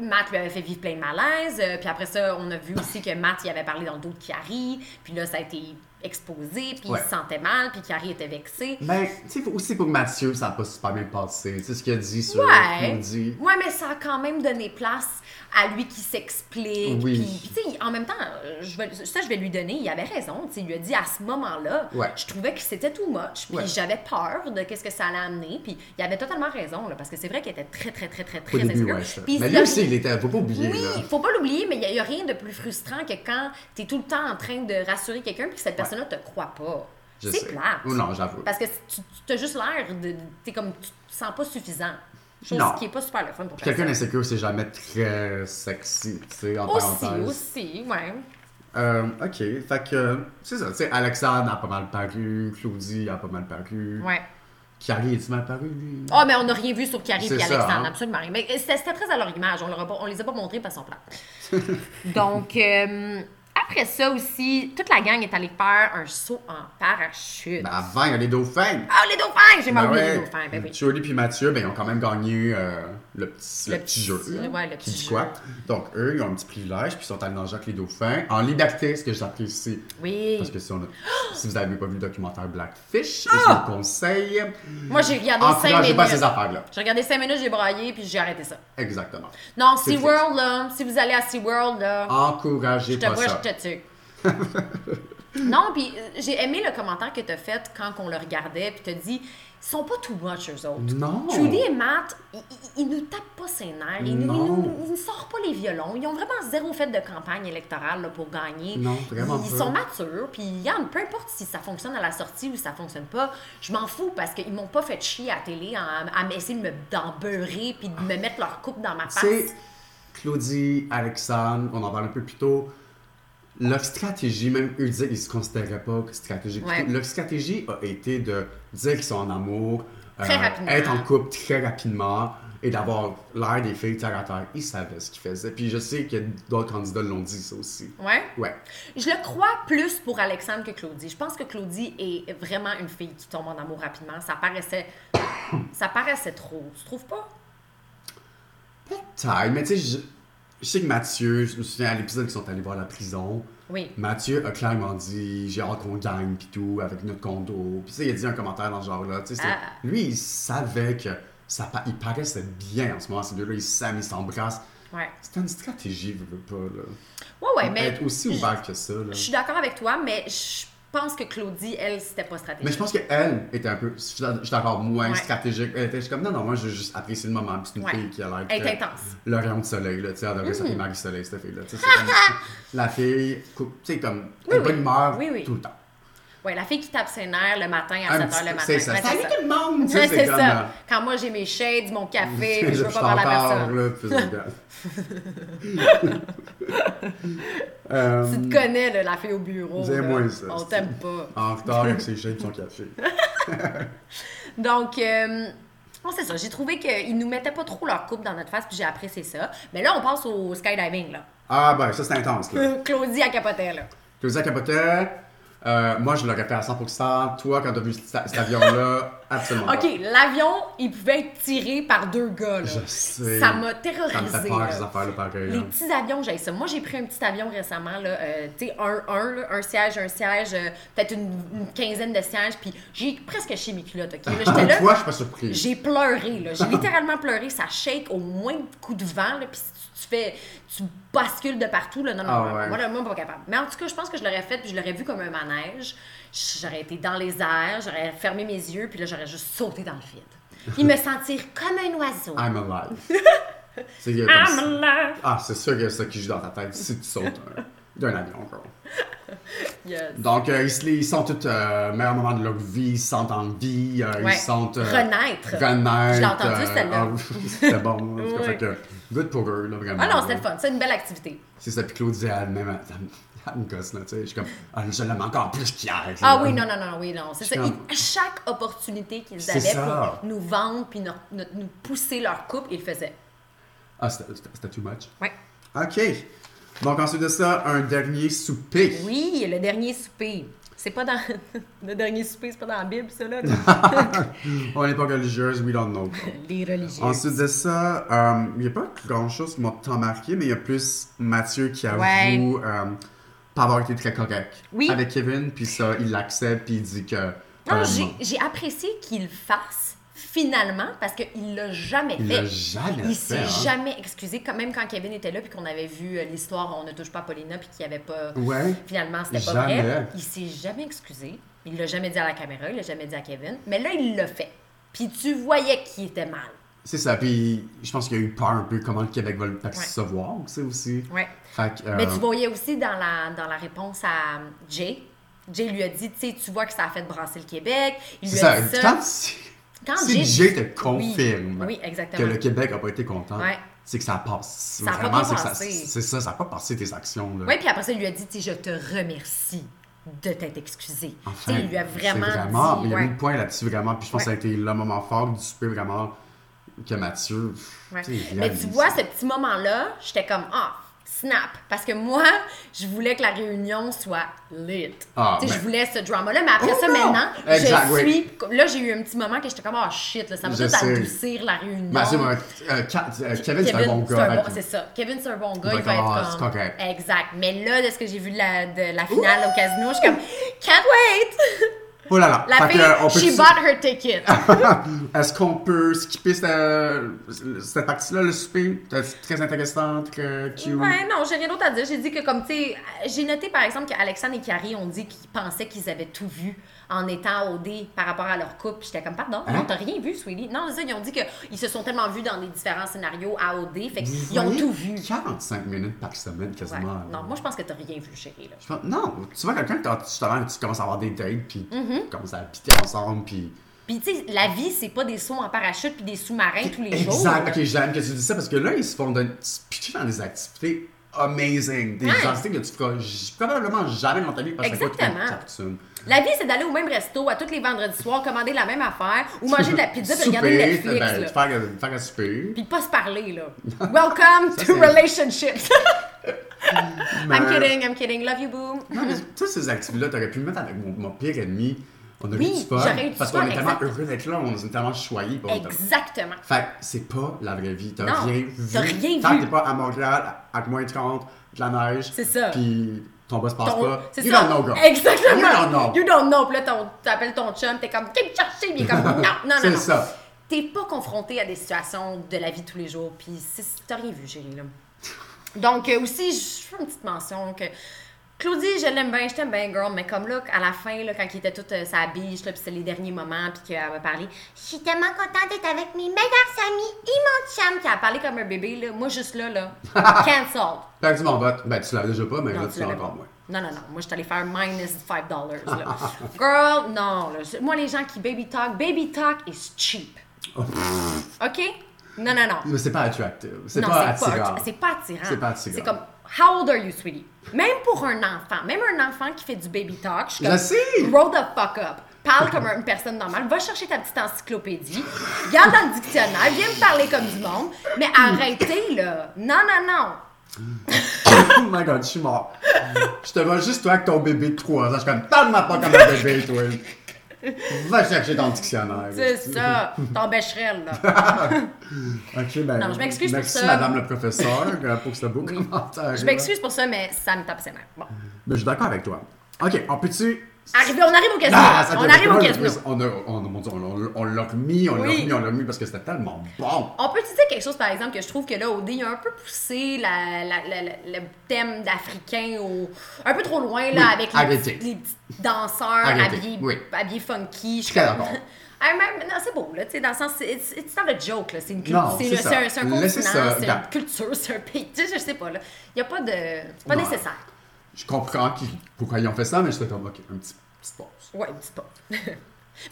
[0.00, 1.60] Matt lui avait fait vivre plein de malaise.
[1.60, 4.00] euh, puis après ça, on a vu aussi que Matt il avait parlé dans le
[4.00, 5.62] dos de Carrie, puis là ça a été
[6.02, 7.00] exposé, puis Ouais.
[7.00, 8.78] il se sentait mal, puis Carrie était vexée.
[8.80, 11.56] Mais, tu sais, aussi pour Mathieu, ça n'a pas super bien passé.
[11.58, 12.90] Tu sais ce qu'il a dit sur Ouais.
[12.90, 13.34] Claudie.
[13.40, 15.08] Ouais, mais ça a quand même donné place
[15.54, 17.02] à lui qui s'explique.
[17.02, 17.18] Oui.
[17.42, 18.14] Puis, tu sais, en même temps,
[18.60, 19.74] je vais, ça, je vais lui donner.
[19.80, 20.48] Il avait raison.
[20.52, 22.10] Tu il lui a dit à ce moment-là, Ouais.
[22.16, 23.46] je trouvais que c'était too much.
[23.48, 23.66] Puis Ouais.
[23.66, 25.60] j'avais peur de qu'est-ce que ça allait amener.
[25.62, 28.24] Puis il avait totalement raison, là, parce que c'est vrai qu'il était très, très, très,
[28.24, 28.96] très, très insécure.
[28.96, 29.38] ouais.
[29.40, 30.18] Mais lui a- aussi, il était.
[30.18, 31.02] Faut pas oublier, oui, là.
[31.08, 33.86] faut pas l'oublier, mais il n'y a, rien de plus frustrant que quand tu es
[33.86, 36.88] tout le temps en train de rassurer quelqu'un puis que cette personne-là te croit pas.
[37.20, 37.80] C'est plate.
[37.86, 38.42] Oh non, j'avoue.
[38.42, 38.64] Parce que
[39.26, 40.14] tu as juste l'air de.
[40.44, 40.72] T'es comme.
[40.80, 41.92] Tu te sens pas suffisant.
[42.48, 42.72] Chose Non.
[42.78, 46.58] qui est pas super le fun pour Quelqu'un d'insécure, c'est jamais très sexy, tu sais,
[46.58, 47.28] en Aussi, parenthèse.
[47.28, 48.14] aussi, ouais.
[48.76, 53.16] Euh, ok, fait que, c'est ça, tu sais, Alexandre a pas mal paru, Claudie a
[53.16, 54.00] pas mal paru.
[54.04, 54.20] Ouais.
[54.78, 56.04] Carrie, est-tu mal paru, lui?
[56.12, 57.84] Oh, mais on n'a rien vu sur Carrie et Alexandre, hein?
[57.86, 58.30] absolument rien.
[58.30, 60.60] Mais c'était très à leur image, on, leur a pas- on les a pas montrés
[60.60, 61.80] parce qu'ils sont plates.
[62.14, 63.22] Donc, euh,
[63.68, 67.62] après ça aussi, toute la gang est allée faire un saut en parachute.
[67.62, 68.80] Ben, avant, il y a les dauphins.
[68.88, 69.62] Ah, les dauphins!
[69.64, 70.12] J'ai mal Ben oublié ouais.
[70.14, 70.72] les dauphins, ben oui.
[70.72, 72.82] Julie puis Mathieu, ben, ils ont quand même gagné euh,
[73.16, 74.48] le, petit, le Le petit petit- jeu.
[74.52, 75.08] ouais, le qui petit dit jeu.
[75.10, 75.32] quoi?
[75.66, 78.24] Donc, eux, ils ont un petit privilège, puis ils sont allés nager avec les dauphins
[78.28, 79.80] en liberté, ce que j'apprécie.
[80.02, 80.36] Oui.
[80.38, 83.48] Parce que si, on a- si vous n'avez pas vu le documentaire Blackfish, je vous
[83.48, 84.42] le conseille.
[84.88, 85.96] Moi, j'ai regardé 5 Encouragez minutes.
[85.96, 86.64] pas ces affaires-là.
[86.72, 88.56] J'ai regardé 5 minutes, j'ai braillé, puis j'ai arrêté ça.
[88.76, 89.28] Exactement.
[89.56, 93.40] Non, SeaWorld, là, si vous allez à SeaWorld, là, Encouragez je te pas vois, ça.
[93.44, 93.80] je te tue.
[95.42, 98.80] non, puis euh, j'ai aimé le commentaire que t'as fait quand on le regardait, puis
[98.84, 99.26] t'as dit, ils
[99.60, 100.94] sont pas too much, eux autres.
[100.94, 101.26] Non.
[101.28, 102.40] Trudy et Matt, ils,
[102.76, 105.52] ils, nous tapent pas ses nerfs, ils, nous- ils nous, ils nous sortent pas les
[105.54, 108.76] violons, ils ont vraiment zéro fait de campagne électorale là, pour gagner.
[108.76, 109.56] Non, vraiment Ils pas.
[109.58, 112.72] sont matures, puis Yann, peu importe si ça fonctionne à la sortie ou si ça
[112.72, 116.06] fonctionne pas, je m'en fous parce qu'ils m'ont pas fait chier à la télé à,
[116.16, 119.18] à essayer de me d'en beurrer puis de me mettre leur coupe dans ma face.
[119.20, 119.46] C'est
[120.14, 122.68] Claudie, Alexandre, on en parle un peu plus tôt.
[123.60, 126.66] Leur stratégie, même eux disaient qu'ils se considéraient pas stratégiques.
[126.66, 126.84] Ouais.
[126.86, 129.84] Leur stratégie a été de dire qu'ils sont en amour,
[130.20, 130.24] euh,
[130.68, 134.46] être en couple très rapidement et d'avoir l'air des filles terre à terre.
[134.54, 135.50] Ils savaient ce qu'ils faisaient.
[135.50, 136.16] Puis je sais que
[136.48, 137.90] d'autres candidats l'ont dit ça aussi.
[137.98, 138.24] Ouais?
[138.38, 138.54] Ouais.
[138.96, 141.08] Je le crois plus pour Alexandre que Claudie.
[141.08, 144.20] Je pense que Claudie est vraiment une fille qui tombe en amour rapidement.
[144.20, 144.86] Ça paraissait,
[145.72, 146.70] ça paraissait trop.
[146.76, 147.28] Tu trouves pas?
[148.88, 149.98] Peut-être, mais tu sais, je,
[150.66, 153.44] je sais que Mathieu, je me souviens à l'épisode qu'ils sont allés voir la prison.
[153.70, 153.90] Oui.
[153.96, 157.82] Mathieu a clairement dit j'ai hâte qu'on gagne pis tout avec notre condo.
[157.84, 159.58] Puis ça il a dit un commentaire dans ce genre là, tu sais c'est- Ah.
[159.84, 161.10] lui il savait que
[161.46, 164.60] ça il paraissait bien en ce moment ces deux-là, ils s'aiment, ils s'embrassent.
[164.92, 165.08] Ouais.
[165.22, 166.82] C'était une stratégie, je veux pas là.
[167.42, 167.86] Ouais, ouais, mais.
[167.86, 169.04] être aussi ouvert que ça là.
[169.10, 172.64] Je suis d'accord avec toi, mais je pense que Claudie, elle, c'était pas stratégique.
[172.64, 173.92] Mais je pense qu'elle était un peu.
[173.96, 175.14] J'étais encore moins Ouais.
[175.16, 175.72] stratégique.
[175.76, 177.58] Elle était juste comme non, non, moi, je veux juste apprécier le moment.
[177.58, 177.92] Puis c'est une Ouais.
[177.92, 178.46] fille qui a l'air.
[178.48, 179.00] Elle très- intense.
[179.26, 179.30] Mm.
[179.30, 180.12] Le rayon de soleil, là.
[180.12, 181.62] Tu sais, elle devrait s'appeler Marie-Soleil, cette fille-là.
[181.68, 182.06] Tu sais, c'est comme-
[182.74, 184.26] la fille, tu sais, comme.
[184.50, 184.80] Elle Oui, bonne oui.
[184.80, 185.44] humeur Oui, oui.
[185.44, 185.75] tout le temps.
[186.46, 188.50] Ouais, la fille qui tape ses nerfs le matin à Un 7 petit h le
[188.52, 188.62] matin.
[188.64, 188.94] C'est ça.
[188.94, 189.86] Salut tout le monde!
[189.88, 190.68] Tu sais, Ouais, c'est ça.
[190.88, 193.76] Quand moi j'ai mes shades, mon café, puis je veux pas parler à personne.
[193.76, 194.30] là, puis c'est-
[197.88, 199.82] Tu te connais, là, la fille au bureau.
[199.84, 200.28] C'est là.
[200.30, 201.28] ça, On t'aime pas.
[201.34, 202.84] En retard avec ses shapes son café.
[204.56, 205.46] Donc, euh,
[206.14, 206.36] c'est ça.
[206.36, 209.24] J'ai trouvé qu'ils nous mettaient pas trop leur coupe dans notre face, puis j'ai apprécié
[209.24, 209.50] ça.
[209.74, 211.24] Mais là, on passe au skydiving, là.
[211.48, 212.76] Ah, ben, ça, c'est intense, là.
[212.84, 213.82] Claudie à capoter, là.
[214.20, 215.08] Claudia capotait.
[215.64, 217.36] Euh, moi, je l'aurais fait à 100%.
[217.38, 222.06] Toi, quand t'as vu cet, cet avion-là, absolument OK, l'avion, il pouvait être tiré par
[222.08, 222.64] deux gars, là.
[222.66, 223.40] Je sais.
[223.40, 224.38] Ça m'a Ça me terrorisé.
[224.42, 224.72] fait peur, là.
[224.72, 225.50] ces affaires-là, pareil.
[225.50, 226.52] Les petits avions, j'ai ça.
[226.52, 229.62] Moi, j'ai pris un petit avion récemment, là, euh, tu sais, un, un, là, un
[229.62, 233.82] siège, un siège, euh, peut-être une, une quinzaine de sièges, puis j'ai presque chié mes
[233.82, 234.26] culottes, OK?
[234.26, 235.54] Là, j'étais là, Toi, je suis pas surpris.
[235.54, 236.54] j'ai pleuré, là.
[236.54, 240.08] J'ai littéralement pleuré, ça shake au moins de coups de vent, là, puis tu, tu
[240.08, 240.34] fais,
[240.76, 242.14] tu bascules de partout, là.
[242.14, 242.68] Non, non, Ah non, ouais.
[242.68, 243.40] moi, là, moi, pas capable.
[243.48, 245.20] Mais en tout cas, je pense que je l'aurais fait, puis je l'aurais vu comme
[245.20, 245.96] un manège.
[246.60, 249.94] J'aurais été dans les airs, j'aurais fermé mes yeux, puis là, j'aurais juste sauté dans
[249.94, 250.74] le vide.
[250.74, 252.34] Puis me sentir comme un oiseau.
[252.36, 252.98] I'm alive.
[254.00, 255.16] c'est I'm alive.
[255.22, 257.40] Ah, c'est sûr qu'il y a ça qui joue dans ta tête si tu sautes
[257.56, 257.62] un-
[257.96, 258.60] d'un avion, girl.
[259.86, 260.14] Yes.
[260.18, 263.30] Donc, euh, ils, ils sont tous euh, meilleur moment de leur vie, ils se sentent
[263.32, 264.32] en vie, euh, Ouais.
[264.34, 264.78] ils sentent.
[264.78, 265.48] euh, Renaître.
[265.52, 266.14] Renaître.
[266.14, 267.08] Je l'ai entendu, celle-là.
[267.12, 267.16] ah,
[267.48, 267.96] C'était bon.
[268.00, 268.44] Oui.
[268.44, 268.76] fait que,
[269.12, 270.02] good pour eux, là, vraiment.
[270.04, 270.56] Ah non, c'était fun.
[270.58, 271.40] C'est une belle activité.
[271.58, 272.96] C'est ça, puis Claudia, elle-même, elle, elle
[273.54, 274.20] me gosse, là, tu sais.
[274.22, 276.14] Je suis comme, ah, je l'aime encore plus qu'hier.
[276.22, 277.32] Ah oui, non, non, non, oui, non.
[277.34, 277.56] C'est ça.
[277.56, 280.18] comme- Ils- chaque opportunité qu'ils avaient ça.
[280.20, 283.14] pour nous vendre puis nous, nous- pousser leur coupe, ils le faisaient.
[284.00, 285.08] Ah, c'était too much.
[285.20, 285.32] Ouais.
[285.74, 286.00] OK.
[286.82, 288.98] Donc, ensuite de ça, un dernier souper.
[289.04, 290.46] Oui, le dernier souper.
[290.78, 291.18] C'est pas dans.
[291.86, 293.40] le dernier souper, c'est pas dans la Bible, ça, là.
[294.76, 296.10] On n'est pas religieuse, we don't know.
[296.50, 297.02] Les religieux.
[297.02, 300.44] Ensuite de ça, euh, il n'y a pas grand chose qui m'a tant marqué, mais
[300.44, 302.60] il y a plus Mathieu qui avoue Ouais.
[302.64, 302.84] euh,
[303.56, 304.88] pas avoir été très correct Oui.
[304.90, 307.16] avec Kevin, puis ça, il l'accepte, puis il dit que.
[307.68, 307.84] Non, euh,
[308.20, 312.42] j'ai- apprécié qu'il fasse finalement parce qu'il l'a jamais Il fait.
[312.42, 313.62] l'a jamais Il s'est hein.
[313.64, 316.84] jamais excusé, quand même quand Kevin était là puis qu'on avait vu euh, l'histoire On
[316.86, 318.32] ne touche pas Paulina puis qu'il n'y avait pas.
[318.36, 318.74] Ouais.
[318.86, 320.06] Finalement, c'était pas vrai.
[320.14, 321.38] Il s'est jamais excusé.
[321.64, 323.56] Il l'a jamais dit à la caméra, il l'a jamais dit à Kevin.
[323.66, 324.50] Mais là, il l'a fait.
[324.92, 326.40] Puis tu voyais qu'il était mal.
[326.86, 329.36] C'est ça, puis je pense qu'il y a eu peur un peu comment le Québec
[329.36, 331.04] va le percevoir, tu sais, aussi.
[331.12, 331.26] Ouais.
[331.52, 335.02] Fait que, euh, Mais tu voyais aussi dans la, dans la réponse à Jay.
[335.52, 337.96] Jay lui a dit, tu sais, tu vois que ça a fait brasser le Québec.
[338.22, 338.82] Il lui C'est a ça, dit ça.
[338.82, 339.36] quand, si,
[339.86, 343.38] Quand si Jay- Jay te confirme Oui, oui, que le Québec n'a pas été content,
[343.40, 343.58] Ouais.
[343.84, 344.82] c'est que ça passe.
[344.84, 345.54] Ça Vraiment, c'est ça-.
[345.54, 347.30] C'est ça, ça n'a pas passé tes actions.
[347.46, 349.64] Oui, puis après ça, il lui a dit, tu sais, je te remercie
[350.22, 351.14] de t'être excusé.
[351.26, 352.84] Enfin, il lui a vraiment, vraiment dit.
[352.84, 353.02] Il y a ouais.
[353.02, 353.96] mis le point là-dessus, vraiment.
[353.96, 356.12] Puis je pense que ça a été le moment fort du souper, vraiment,
[356.88, 357.54] que Mathieu.
[357.92, 358.02] Ouais.
[358.34, 360.72] Mais tu vois, ce petit moment-là, j'étais comme, ah,
[361.04, 361.50] snap.
[361.68, 362.24] Parce que moi,
[362.78, 364.92] je voulais que la réunion soit lit.
[365.16, 366.40] Ah, je voulais ce drama-là.
[366.44, 367.12] Mais après Oh ça, non!
[367.12, 368.00] maintenant, Exact, je oui.
[368.00, 368.56] suis.
[368.56, 370.74] Là, j'ai eu un petit moment que j'étais comme, ah, shit, là, ça va tout
[370.84, 371.92] adoucir la réunion.
[371.92, 372.34] Mathieu, euh,
[372.70, 372.82] euh,
[373.22, 374.28] euh, Kevin, c'est un bon c'est gars.
[374.36, 374.86] bon- c'est ça.
[374.94, 375.70] Kevin, c'est un bon gars.
[375.70, 376.50] va Il va être comme, ah, c'est comme.
[376.50, 376.80] correct.
[376.80, 377.26] Exact.
[377.36, 379.94] Mais là, de ce que j'ai vu de la, de la finale au casino, je
[379.94, 380.16] suis comme,
[380.60, 381.70] can't wait!
[382.10, 382.46] Oh là là.
[382.48, 384.22] La Fait fille, que, euh, on peut she bought her ticket.
[385.14, 386.46] Est-ce qu'on peut skipper cette,
[387.62, 388.82] cette partie-là, le souper?
[388.90, 390.74] C'est très intéressant, très cute.
[390.74, 391.84] Ouais, non, j'ai rien d'autre à dire.
[391.86, 395.06] J'ai dit que, comme, tu sais, j'ai noté par exemple qu'Alexandre et Carrie ont dit
[395.06, 396.56] qu'ils pensaient qu'ils avaient tout vu
[396.88, 398.84] en étant au D par rapport à leur couple.
[398.84, 399.52] J'étais comme, pardon, Hein?
[399.52, 400.48] non, t'as rien vu, Sweetie.
[400.48, 403.36] Non, c'est ça, ils ont dit qu'ils se sont tellement vus dans des différents scénarios
[403.40, 404.94] à OD, fait qu'ils ont tout vu.
[405.00, 407.02] 45 minutes par semaine, quasiment.
[407.12, 408.56] Non, moi, je pense que t'as rien vu, chérie, là.
[408.60, 412.02] Je pense- Non, tu vois quelqu'un justement, tu commences à avoir des dates, puis Mm-hmm.
[412.04, 413.52] tu commences à habiter ensemble, puis...
[413.86, 416.82] Puis, tu sais, la vie, c'est pas des sauts en parachute puis des sous-marins tous
[416.82, 417.14] les jours.
[417.14, 419.92] Exact, ok, j'aime que tu dis ça, parce que là, ils se font se pitcher
[419.96, 422.12] dans des activités amazing, des Ouais.
[422.26, 422.92] activités que tu feras
[423.38, 425.26] probablement jamais dans ta vie, parce que une Exactement.
[425.26, 425.76] fortune.
[426.06, 428.80] La vie, c'est d'aller au même resto à tous les vendredis soirs, commander la même
[428.80, 430.84] affaire ou manger de la pizza Souper, regarder Netflix.
[431.00, 431.26] ben, là.
[431.28, 432.50] faire, faire un souper.
[432.54, 433.42] Puis pas se parler, là.
[433.92, 435.68] Welcome Ça, to relationships.
[437.30, 438.24] I'm kidding, I'm kidding.
[438.24, 438.80] Love you, boo.
[438.94, 441.76] Non, mais toutes ces activités-là, t'aurais pu le mettre avec mon, mon pire ennemi.
[442.22, 442.96] On a Oui, eu du fun.
[442.96, 445.38] eu Parce qu'on est tellement heureux d'être là, on est tellement choyés.
[445.38, 446.34] pour- Exactement.
[446.42, 447.92] Fait que c'est pas la vraie vie.
[447.94, 448.52] T'as rien vu.
[448.72, 449.38] t'as rien Tant vu.
[449.38, 452.10] que t'es pas à Montréal, avec moins 30, de la neige.
[452.14, 452.48] C'est ça.
[452.52, 454.00] Puis ton boss passe Ton- pas.
[454.16, 454.42] You ça.
[454.42, 454.78] don't know, girl.
[454.84, 455.36] Exactement.
[455.36, 455.92] You don't know.
[455.94, 456.46] You don't know.
[456.46, 458.82] Puis là, ton- t'appelles ton chum, t'es comme, viens me chercher.
[458.82, 459.54] Est comme, non, non, non.
[459.60, 460.16] C'est ça.
[460.48, 463.12] T'es pas confronté à des situations de la vie de tous les jours.
[463.18, 464.26] Puis c'est- t'as rien vu,
[464.56, 464.62] là.
[465.56, 467.64] Donc, euh, aussi, je fais une petite mention que
[468.38, 471.14] Claudie, je l'aime bien, je t'aime bien, girl, mais comme là, à la fin, là,
[471.14, 473.90] quand il était toute euh, sa biche, là, puis c'était les derniers moments, puis qu'elle
[473.90, 477.88] m'a parlé, je suis tellement contente d'être avec mes meilleurs amis et mon chum, qui
[477.88, 480.80] a parlé comme un bébé, là, moi juste là, là, cancelled.
[481.00, 481.62] Perdu mon vote.
[481.64, 483.26] Ben, tu l'avais déjà pas, mais Non, là, tu l'as encore moins.
[483.48, 483.80] Non, non, non.
[483.90, 485.64] Moi, je suis allée faire minus 5 dollars.
[485.66, 485.96] là.
[486.38, 487.30] Girl, non.
[487.30, 487.38] là.
[487.62, 490.18] Moi, les gens qui baby talk, baby talk is cheap.
[490.56, 491.60] OK?
[492.18, 492.56] Non, non, non.
[492.64, 493.60] Mais c'est pas attractive.
[493.66, 494.56] C'est pas c'est pas, attirant.
[494.64, 495.20] c'est pas attirant.
[495.22, 495.74] C'est pas attirant.
[495.76, 495.98] C'est comme,
[496.38, 497.24] how old are you, sweetie?
[497.52, 500.58] Même pour un enfant, même un enfant qui fait du baby talk, je suis comme,
[500.58, 500.76] sais.
[501.10, 501.98] grow the fuck up.
[502.24, 503.46] Parle comme une personne normale.
[503.48, 505.04] Va chercher ta petite encyclopédie.
[505.46, 506.50] Regarde dans le dictionnaire.
[506.50, 507.70] Viens me parler comme du monde.
[507.98, 509.32] Mais arrêtez, là.
[509.36, 510.64] Non, non, non.
[511.58, 512.52] oh my god, je suis mort.
[513.22, 514.92] je te vois juste toi avec ton bébé de 3 ans.
[514.94, 516.62] Je suis comme, parle-moi pas comme un bébé, toi.
[517.88, 519.08] Va chercher ton dictionnaire.
[519.12, 519.94] C'est ça.
[520.14, 521.48] Ton bécherel, là.
[522.36, 522.78] Ok, ben.
[522.78, 523.66] Non, je m'excuse pour merci, ça.
[523.66, 526.16] madame le professeur, euh, pour ce beau commentaire.
[526.16, 527.86] Je m'excuse pour ça, mais ça me tape ses nerfs.
[527.96, 528.04] Bon.
[528.46, 529.22] Mais je suis d'accord avec toi.
[529.62, 530.48] Ok, on peut-tu.
[530.74, 531.58] Arrivé, on arrive au casino.
[531.60, 532.70] Ah, on arrive au casino.
[532.84, 535.20] qu'on a- on, mon Dieu, on, on l'a remis, on l'a Oui.
[535.22, 536.90] remis, on l'a remis parce que c'était tellement bon.
[536.98, 539.02] On peut te dire quelque chose, par exemple, que je trouve que là, OD, il
[539.04, 542.90] a un peu poussé la, la- la- la- le thème d'Africain au...
[543.24, 544.32] un peu trop loin, là, Oui, avec
[544.66, 546.78] les, les petits danseurs habillés, oui.
[546.92, 547.82] habillés funky.
[547.82, 548.28] Je suis d'accord.
[548.78, 551.60] Ah, non, c'est beau, là, tu sais, dans le sens, c'est- not a joke, là,
[551.62, 555.14] c'est une culture, c'est un, un continent, c'est une culture, c'est un pays, tu sais,
[555.14, 555.60] je sais pas, là,
[555.94, 556.30] il y a pas de,
[556.76, 557.00] c'est pas Non.
[557.02, 557.38] nécessaire.
[557.96, 558.54] Je comprends
[558.96, 561.06] pourquoi ils ont fait ça, mais j'étais comme, ok, un petit, petit pause.
[561.34, 562.18] Ouais, une petite pause.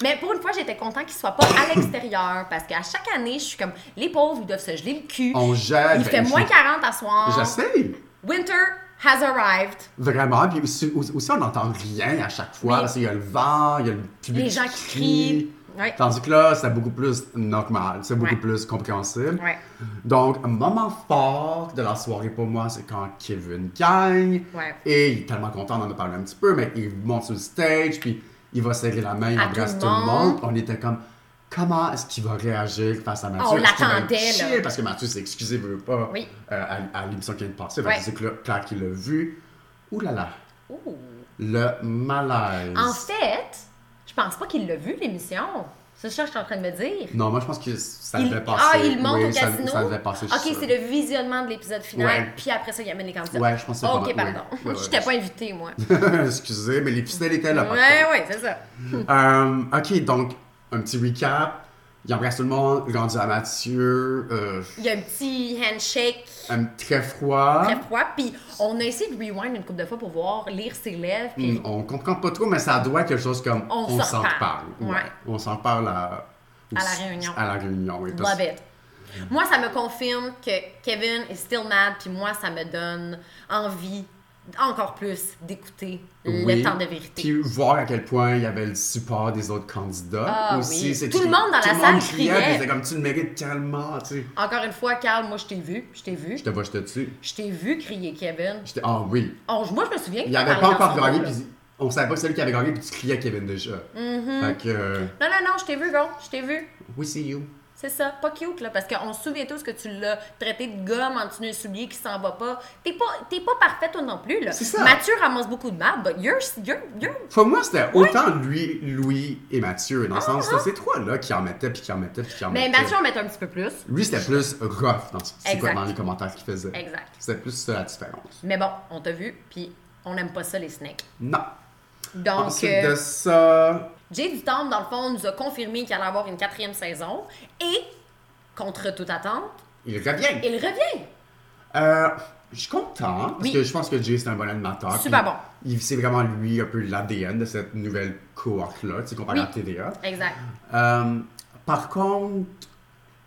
[0.03, 3.39] Mais pour une fois, j'étais content qu'il soit pas à l'extérieur parce qu'à chaque année,
[3.39, 5.33] je suis comme les pauvres, ils doivent se geler le cul.
[5.35, 5.99] On gèle.
[5.99, 7.39] Il fait ben, moins je- 40 à soir.
[7.39, 7.93] J'essaie.
[8.27, 8.53] Winter
[9.05, 9.77] has arrived.
[9.99, 13.21] Vraiment, puis aussi, aussi, on n'entend rien à chaque fois, parce qu'il y a le
[13.21, 15.51] vent, il y a le public Les gens qui crient.
[15.79, 15.95] Ouais.
[15.97, 18.41] Tandis que là, c'est beaucoup plus normal, c'est beaucoup Ouais.
[18.41, 19.41] plus compréhensible.
[19.43, 19.59] Ouais.
[20.05, 24.43] Donc, un moment fort de la soirée pour moi, c'est quand Kevin gagne.
[24.87, 27.41] Et il est tellement content d'en parler un petit peu, mais il monte sur le
[27.41, 28.23] stage, puis
[28.53, 30.39] il va serrer la main, il À embrasse tout tout le monde.
[30.45, 30.99] On était comme,
[31.51, 33.47] comment est-ce qu'il va réagir face à Mathieu?
[33.51, 34.61] On l'attendait, là.
[34.63, 36.29] Parce que Mathieu s'est excusé, veut pas, Oui.
[36.53, 37.83] euh, à, à l'émission qui vient de passer.
[38.01, 39.43] C'est clair, clair qu'il l'a vu.
[39.91, 40.29] Ouh là là,
[40.71, 40.95] Ouh.
[41.39, 42.75] le malaise.
[42.79, 43.59] En fait,
[44.17, 45.43] je pense pas qu'il l'a vu, l'émission.
[45.97, 47.09] C'est ça que je suis en train de me dire.
[47.15, 48.63] Non, moi je pense que ça Il- devait passer.
[48.75, 49.69] Ah, il monte Oui, au ça- casino.
[49.69, 52.29] Ça, devait passer, je Ok, c'est le visionnement de l'épisode final, Ouais.
[52.37, 53.39] puis après ça, il amène les candidats.
[53.41, 54.33] Ouais, je pense que c'est Ok, pardon.
[54.53, 54.59] ouais.
[54.65, 54.83] Ouais, ouais.
[54.83, 55.71] J'étais pas invitée, moi.
[56.27, 57.63] Excusez, mais les ficelles étaient là.
[57.71, 57.79] ouais,
[58.11, 58.59] ouais, c'est ça.
[58.93, 60.33] Euh, ok, donc,
[60.73, 61.64] un petit recap.
[62.07, 66.25] Il embrasse tout le monde, rendu à Mathieu, euh, Il y a un petit handshake
[66.51, 67.63] un très froid.
[67.65, 70.75] très froid, puis on a essayé de rewind une couple de fois pour voir lire
[70.75, 73.65] ses lèvres, puis Hmm, On comprend pas trop, mais ça doit être quelque chose comme
[73.71, 74.67] On on, s'en reparle.
[74.83, 74.97] Ouais.
[75.27, 76.27] On s'en reparle à,
[76.77, 77.33] À la réunion.
[77.37, 78.13] À la réunion, oui.
[78.19, 78.63] Love it.
[79.31, 80.51] Moi, ça me confirme que
[80.83, 84.05] Kevin est still mad, puis moi, ça me donne envie
[84.61, 86.45] encore plus d'écouter Oui.
[86.59, 87.23] le temps de vérité.
[87.23, 90.27] Puis voir à quel point il y avait le support des autres candidats.
[90.29, 90.95] Ah aussi.
[91.01, 91.09] oui.
[91.09, 93.99] Tout le monde dans tout la le salle criait, c'était comme tu le mérites tellement,
[94.01, 94.25] tu sais.
[94.37, 96.71] Encore une fois, Carl, moi, je t'ai vu, je t'ai vu, Je te vois, je
[96.73, 97.09] te tue.
[97.23, 98.57] je t'ai vu crier Kevin.
[98.83, 99.35] Ah oui.
[99.49, 101.33] Oh, moi, je me souviens Il t'as avait pas encore gagné, puis
[101.79, 103.73] on savait pas que c'est lui qui avait gagné, puis tu criais Kevin déjà.
[103.95, 106.69] Fait que, euh, Non, non, non, je t'ai vu, gros, je t'ai vu.
[106.97, 107.43] we see you.
[107.77, 110.87] C'est ça, pas cute, là, parce qu'on se souvient tous que tu l'as traité de
[110.87, 112.61] gomme en d'un soulier qui s'en va pas.
[112.85, 114.53] T'es pas, t'es pas parfait, toi non plus, là.
[114.53, 114.83] C'est ça.
[114.85, 117.15] Mathieu ramasse beaucoup de mal, but you're, you're, you're...
[117.31, 121.01] Pour moi, c'était autant lui, Louis et Mathieu, dans le sens Ah, que c'est trois
[121.01, 122.83] là qui en mettaient, puis qui en mettaient, puis qui en Mais mettaient.
[122.83, 123.73] Mathieu, on met un petit peu plus.
[123.89, 126.71] Lui, c'était plus rough dans, c'est quoi, dans les commentaires qu'il faisait.
[126.75, 127.09] Exact.
[127.19, 128.41] C'était plus ça la différence.
[128.45, 131.05] Mais bon, on t'a vu, puis on n'aime pas ça, les snakes.
[131.21, 131.41] Non.
[132.15, 136.05] Donc, Ensuite euh, de ça, Jay Dutombe, dans le fond, nous a confirmé qu'il allait
[136.05, 137.23] avoir une quatrième saison.
[137.61, 137.81] Et,
[138.57, 139.43] contre toute attente,
[139.87, 140.27] il revient.
[140.45, 141.05] il revient.
[141.77, 142.09] Euh,
[142.53, 143.53] je suis content, parce Oui.
[143.53, 144.97] que je pense que Jay, c'est un bon animateur.
[145.01, 145.33] Super bon.
[145.65, 149.45] il- C'est vraiment lui, un peu l'ADN de cette nouvelle cohorte-là, tu sais, comparé Oui.
[149.45, 149.93] à TVA.
[150.05, 150.37] Exact.
[150.73, 151.19] Euh,
[151.67, 152.47] par contre,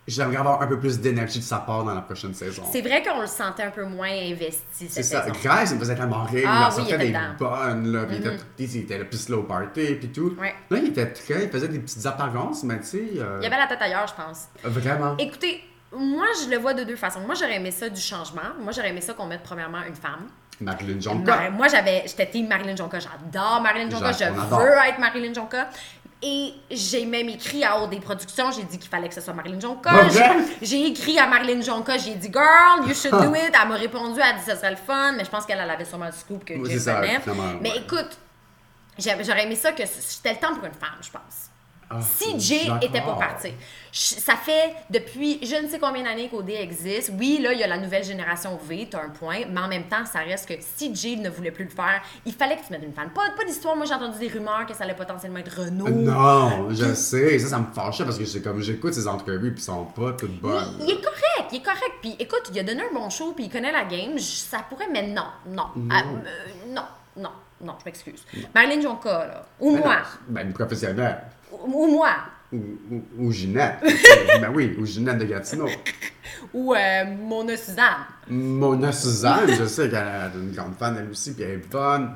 [0.08, 2.64] j'aimerais avoir un peu plus d'énergie de sa part dans la prochaine saison.
[2.72, 5.26] C'est vrai qu'on le sentait un peu moins investi C'est ça.
[5.44, 6.48] Grace, il me faisait tellement rire.
[6.48, 7.14] Ah il en oui, il sortait était des.
[7.18, 7.38] Mm-hmm.
[7.38, 8.04] bonnes, là.
[8.06, 8.38] Puis il, était,
[8.78, 10.36] il était le plus slow party, puis tout.
[10.40, 10.56] Ouais.
[10.70, 11.44] Là, il était très.
[11.46, 13.04] Il faisait des petites apparences, mais tu sais.
[13.18, 14.48] euh, Il y avait la tête ailleurs, je pense.
[14.64, 15.16] Vraiment.
[15.18, 17.22] Écoutez, moi, je le vois de deux façons.
[17.22, 18.42] Moi, j'aurais aimé ça du changement.
[18.62, 20.28] Moi, j'aurais aimé ça qu'on mette premièrement une femme.
[20.60, 21.52] Marilyn Jonka.
[21.52, 22.98] Moi, j'avais, j'étais team Marilyn Jonka.
[23.00, 24.12] J'adore Marilyn Jonka.
[24.12, 25.70] Je veux être Marilyn Jonka.
[26.24, 29.34] Et j'ai même écrit à haut des productions, j'ai dit qu'il fallait que ce soit
[29.34, 30.10] Marilyn vrai?
[30.10, 33.52] J'ai- J'ai écrit à Marilyn Jonka, j'ai dit Girl, you should do it.
[33.54, 35.70] Elle m'a répondu, elle a dit ce serait le fun, mais je pense qu'elle elle
[35.70, 36.70] avait sûrement le scoop que Oui,
[37.22, 37.78] finalement, Mais ouais.
[37.78, 38.18] écoute,
[38.98, 41.52] j'aurais aimé ça que c'était le temps pour une femme, je pense.
[41.90, 43.54] Ah, si je Jay suis était pas parti.
[43.92, 47.12] Ça fait depuis je ne sais combien d'années qu'OD existe.
[47.18, 49.86] Oui, là, il y a la nouvelle génération V, t'as un point, mais en même
[49.86, 52.72] temps, ça reste que si Jay ne voulait plus le faire, il fallait que tu
[52.74, 53.10] mettes une fan.
[53.12, 55.88] Pas, pas d'histoire, moi j'ai entendu des rumeurs que ça allait potentiellement être Renault.
[55.90, 57.40] Non, je sais.
[57.40, 60.12] Ça, ça me fâchait parce que c'est comme j'écoute ces entrevues puis ils sont pas
[60.12, 60.76] toutes bonnes.
[60.82, 61.94] Il, il est correct, il est correct.
[62.02, 64.18] Puis écoute, il a donné un bon show, puis il connaît la game.
[64.20, 65.68] Ça pourrait, mais non, non.
[65.90, 66.84] Ah, euh, non,
[67.16, 67.32] non,
[67.62, 68.24] non, je m'excuse.
[68.54, 69.46] Marilyn Jonka, là.
[69.60, 69.96] Ou Ben moi.
[69.96, 71.22] non, Ben, une professionnelle.
[71.52, 72.16] Ou, ou moi.
[72.52, 72.58] Ou,
[72.92, 73.80] ou, ou Ginette.
[74.42, 75.68] ben oui, ou Ginette de Gatineau.
[76.54, 78.06] Ou euh, Mona Suzanne.
[78.30, 82.12] Mona Suzanne, je sais qu'elle est une grande fan elle aussi, puis elle est bonne.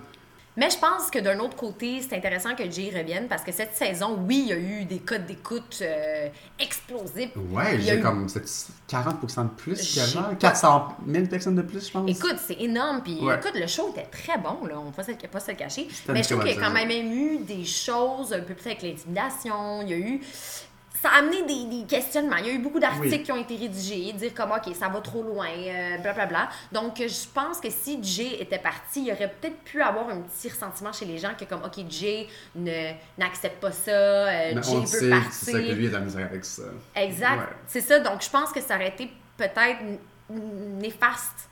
[0.57, 3.73] Mais je pense que d'un autre côté, c'est intéressant que Jay revienne parce que cette
[3.73, 6.27] saison, oui, il y a eu des codes d'écoute euh,
[6.59, 7.31] explosifs.
[7.51, 8.43] Ouais, Il y a j'ai eu- comme c'est
[8.89, 10.29] 40% de plus qu'avant.
[10.29, 12.09] pas- 400 000 personnes de plus, je pense.
[12.09, 13.01] Écoute, c'est énorme.
[13.01, 13.35] Puis Ouais.
[13.37, 14.75] écoute, le show était très bon, là.
[14.77, 15.87] On ne va pas se- le cacher.
[16.09, 18.81] Mais je trouve qu'il y a quand même eu des choses, un peu plus avec
[18.81, 19.81] l'intimidation.
[19.83, 20.21] Il y a eu.
[21.01, 22.35] Ça a amené des, des questionnements.
[22.37, 23.23] Il y a eu beaucoup d'articles Oui.
[23.23, 26.49] qui ont été rédigés, dire comme, OK, ça va trop loin, euh, blablabla.
[26.71, 30.21] Donc, euh, je pense que si Jay était parti, il aurait peut-être pu avoir un
[30.21, 34.61] petit ressentiment chez les gens que, comme, OK, Jay ne- n'accepte pas ça, euh, Mais
[34.61, 35.31] Jay on veut sait partir.
[35.33, 36.63] c'est ça que lui a de la misère avec ça.
[36.95, 37.39] Exact.
[37.39, 37.55] Ouais.
[37.65, 37.99] C'est ça.
[37.99, 39.79] Donc, je pense que ça aurait été peut-être
[40.79, 41.49] néfaste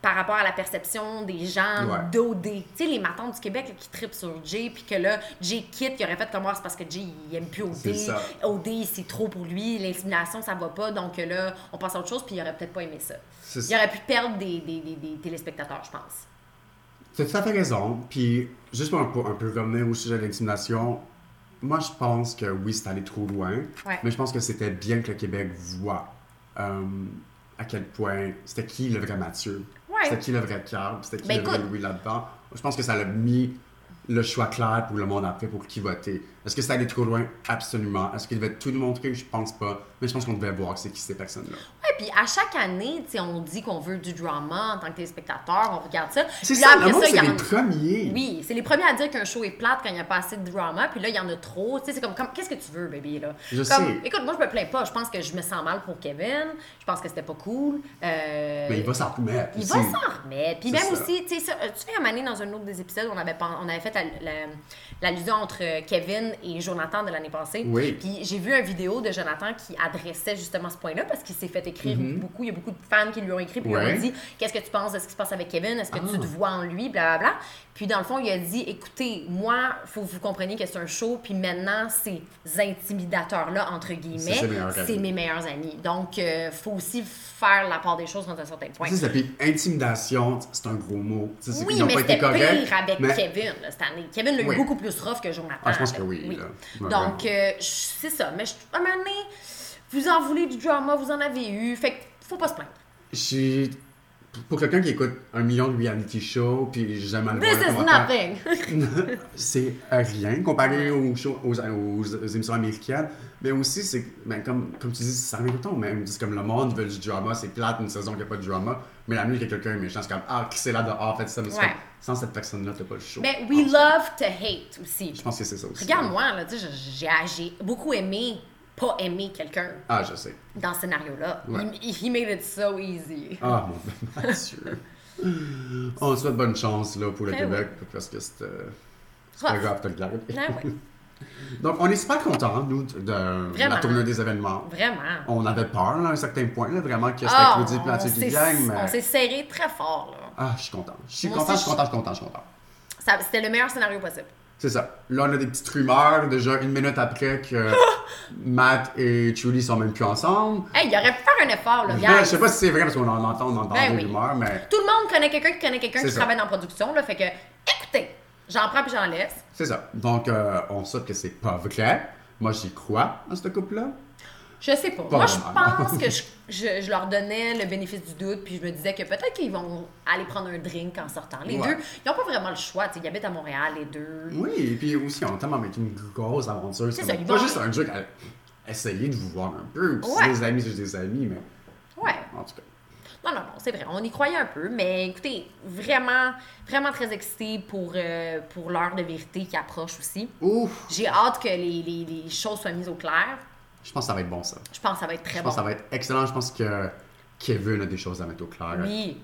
[0.00, 1.98] par rapport à la perception des gens Ouais.
[2.12, 2.42] d'OD.
[2.42, 5.64] Tu sais, les matons du Québec là, qui tripent sur Jay, puis que là, Jay
[5.70, 7.94] quitte, qui aurait fait comme moi, c'est parce que Jay, il aime plus OD.
[7.94, 8.20] ça.
[8.44, 9.78] OD, c'est trop pour lui.
[9.78, 10.92] L'intimidation, ça va pas.
[10.92, 13.14] Donc là, on passe à autre chose, puis il aurait peut-être pas aimé ça.
[13.56, 13.76] Il ça.
[13.76, 16.26] aurait pu perdre des, des, des, des téléspectateurs, je pense.
[17.16, 17.98] Tu as tout à fait raison.
[18.08, 21.00] Puis, juste pour un, peu- un peu revenir au sujet de l'intimidation,
[21.60, 23.50] moi, je pense que oui, c'est allé trop loin.
[23.84, 23.98] Ouais.
[24.04, 26.06] Mais je pense que c'était bien que le Québec voit
[26.60, 26.84] euh,
[27.58, 29.64] à quel point c'était qui le vrai Mathieu.
[29.98, 30.08] Ouais.
[30.08, 30.98] C'était qui le vrai Carl.
[31.02, 32.26] C'était qui Ben, le vrai Louis là-dedans.
[32.54, 33.54] Je pense que ça l'a mis
[34.08, 36.22] le choix clair pour le monde après pour qui voter.
[36.48, 37.26] Est-ce que ça allait trop loin?
[37.46, 38.12] Absolument.
[38.14, 39.12] Est-ce qu'il devait tout nous montrer?
[39.14, 39.82] Je pense pas.
[40.00, 41.56] Mais je pense qu'on devait voir c'est qui ces personnes-là.
[41.56, 45.70] Ouais, puis à chaque année, on dit qu'on veut du drama en tant que téléspectateur,
[45.82, 46.22] on regarde ça.
[46.42, 48.10] C'est ça, après c'est en- les premiers.
[48.14, 50.16] Oui, c'est les premiers à dire qu'un show est plate quand il n'y a pas
[50.18, 51.80] assez de drama, puis là, il y en a trop.
[51.84, 53.34] C'est comme, comme qu'est-ce que tu veux, baby, là?
[53.52, 54.00] Je Comme, sais.
[54.04, 54.84] Écoute, moi, je me plains pas.
[54.84, 56.46] Je pense que je me sens mal pour Kevin.
[56.80, 57.80] Je pense que c'était pas cool.
[58.02, 59.50] Euh, Mais il va s'en remettre.
[59.56, 59.72] il aussi.
[59.72, 60.60] va s'en remettre.
[60.60, 61.02] Puis C'est même ça.
[61.02, 63.68] aussi, tu sais, tu sais, un donné, dans un autre des épisodes, on avait, on
[63.68, 64.46] avait fait la- la-
[65.02, 67.64] l'allusion entre Kevin et Jonathan de l'année passée.
[67.66, 67.92] Oui.
[67.92, 71.48] Puis j'ai vu une vidéo de Jonathan qui adressait justement ce point-là parce qu'il s'est
[71.48, 72.44] fait écrire beaucoup.
[72.44, 73.96] Il y a beaucoup de fans qui lui ont écrit puis lui Mhm.
[73.96, 75.78] Ont dit Qu'est-ce que tu penses de ce qui se passe avec Kevin?
[75.78, 76.18] Est-ce que tu Ah.
[76.18, 77.34] te vois en lui Blablabla.
[77.78, 80.78] Puis dans le fond, il a dit Écoutez, moi, faut que vous compreniez que c'est
[80.78, 82.20] un show, puis maintenant, ces
[82.60, 84.40] intimidateurs-là, entre guillemets,
[84.84, 85.76] c'est mes meilleurs amis.
[85.82, 88.88] Donc, euh, faut aussi faire la part des choses dans un certain point.
[88.88, 91.32] Puis intimidation, c'est un gros mot.
[91.42, 94.08] Tu sais, Oui, ils mais c'était pire avec mais- Kevin là, cette année.
[94.12, 94.56] Kevin l'a eu Oui.
[94.56, 95.54] beaucoup plus rough que Jonathan.
[95.64, 96.36] Ah, je pense que oui,
[96.80, 96.88] là.
[96.88, 98.32] Donc, euh, c'est ça.
[98.36, 99.16] Mais je- à un moment donné,
[99.92, 101.76] vous en voulez du drama, vous en avez eu.
[101.76, 101.96] Fait que
[102.28, 102.70] faut pas se plaindre.
[103.12, 103.70] J'ai.
[104.48, 107.84] Pour quelqu'un qui écoute un million de reality shows, puis jamais le This voir is
[107.84, 108.36] nothing.
[109.34, 113.08] c'est rien comparé aux, shows- aux, aux- aux émissions américaines.
[113.42, 116.06] Mais aussi, c'est ben, comme, comme tu dis, ça revient tout le temps au même.
[116.06, 118.46] C'est comme le monde veut du drama, c'est plate une saison qui n'a pas de
[118.46, 118.80] drama.
[119.06, 121.28] Mais la minute que quelqu'un est méchant, c'est comme Ah, qui c'est là dehors, faites
[121.30, 121.42] ça.
[121.42, 121.66] Mais c'est Ouais.
[121.66, 123.20] comme, sans cette personne-là, t'as pas le show.
[123.22, 125.14] Mais we love to hate aussi.
[125.14, 125.84] Je pense que c'est ça aussi.
[125.84, 126.66] Regarde-moi, là, tu sais,
[126.98, 128.38] j'ai j'ai beaucoup aimé
[128.78, 130.34] pas aimer quelqu'un Ah, je sais.
[130.56, 131.42] dans ce scénario-là.
[131.48, 131.64] Ouais.
[131.82, 133.38] He, he made it so easy.
[133.42, 134.78] Ah, mon Mathieu.
[136.00, 138.68] On te souhaite bonne chance là, pour le Ben Québec, parce que c'est euh,
[139.34, 139.60] c'est pas Rough.
[139.62, 140.72] grave, t'as le ouais.
[141.60, 144.62] Donc, on est super contents, nous, de, la tournée des événements.
[144.70, 145.00] Vraiment.
[145.26, 148.10] On avait peur, là, à un certain point, là, vraiment, que c'était Ah, Claudie Platier
[148.12, 149.00] qui gagne, On s'est mais...
[149.00, 150.28] serré très fort, là.
[150.36, 150.96] Ah, je suis content.
[151.08, 152.44] Je suis content, je suis content, je suis content, je suis content.
[153.24, 154.26] C'était le meilleur scénario possible.
[154.58, 154.96] C'est ça.
[155.10, 157.70] Là, on a des petites rumeurs, déjà une minute après que
[158.44, 160.62] Matt et Julie sont même plus ensemble.
[160.74, 162.94] Hey, il aurait pu faire un effort, là, je sais pas si c'est vrai, parce
[162.94, 164.06] qu'on en entend, on entend Ben des oui.
[164.06, 166.18] rumeurs, mais Tout le monde connaît quelqu'un qui connaît quelqu'un qui ça.
[166.20, 167.02] travaille dans la production, là.
[167.04, 168.10] Fait que, écoutez,
[168.48, 169.34] j'en prends puis j'en laisse.
[169.54, 169.88] c'est ça.
[169.94, 172.08] Donc, euh, on sait que c'est pas vrai.
[172.40, 173.88] Moi, j'y crois à ce couple-là.
[174.60, 175.02] Je sais pas.
[175.04, 175.36] Pas Moi, je
[175.84, 178.92] pense que je, je- je leur donnais le bénéfice du doute, puis je me disais
[178.94, 181.38] que peut-être qu'ils vont aller prendre un drink en sortant.
[181.44, 181.68] Les Ouais.
[181.76, 182.88] deux, ils n'ont pas vraiment le choix.
[182.88, 184.28] tu sais, Ils habitent à Montréal, les deux.
[184.32, 186.92] Oui, et puis aussi, on tellement vécu une grosse aventure.
[186.92, 188.02] C'est ça, pas juste un truc à
[188.70, 190.00] essayer de vous voir un peu.
[190.00, 190.16] Puis Ouais.
[190.24, 191.36] c'est des amis, c'est des amis, mais
[192.02, 192.14] Ouais.
[192.36, 192.62] en tout cas.
[193.24, 193.84] Non, non, non, c'est vrai.
[193.90, 196.32] On y croyait un peu, mais écoutez, vraiment,
[196.68, 200.28] vraiment très excité pour, euh, pour l'heure de vérité qui approche aussi.
[200.40, 200.86] Ouf!
[200.90, 203.38] J'ai hâte que les, les- les choses soient mises au clair.
[203.88, 204.58] Je pense que ça va être bon, ça.
[204.70, 205.44] Je pense que ça va être très Je bon.
[205.44, 206.26] pense que ça va être excellent.
[206.26, 206.90] Je pense que
[207.38, 208.76] Kevin a des choses à mettre au clair.
[208.82, 209.16] Oui.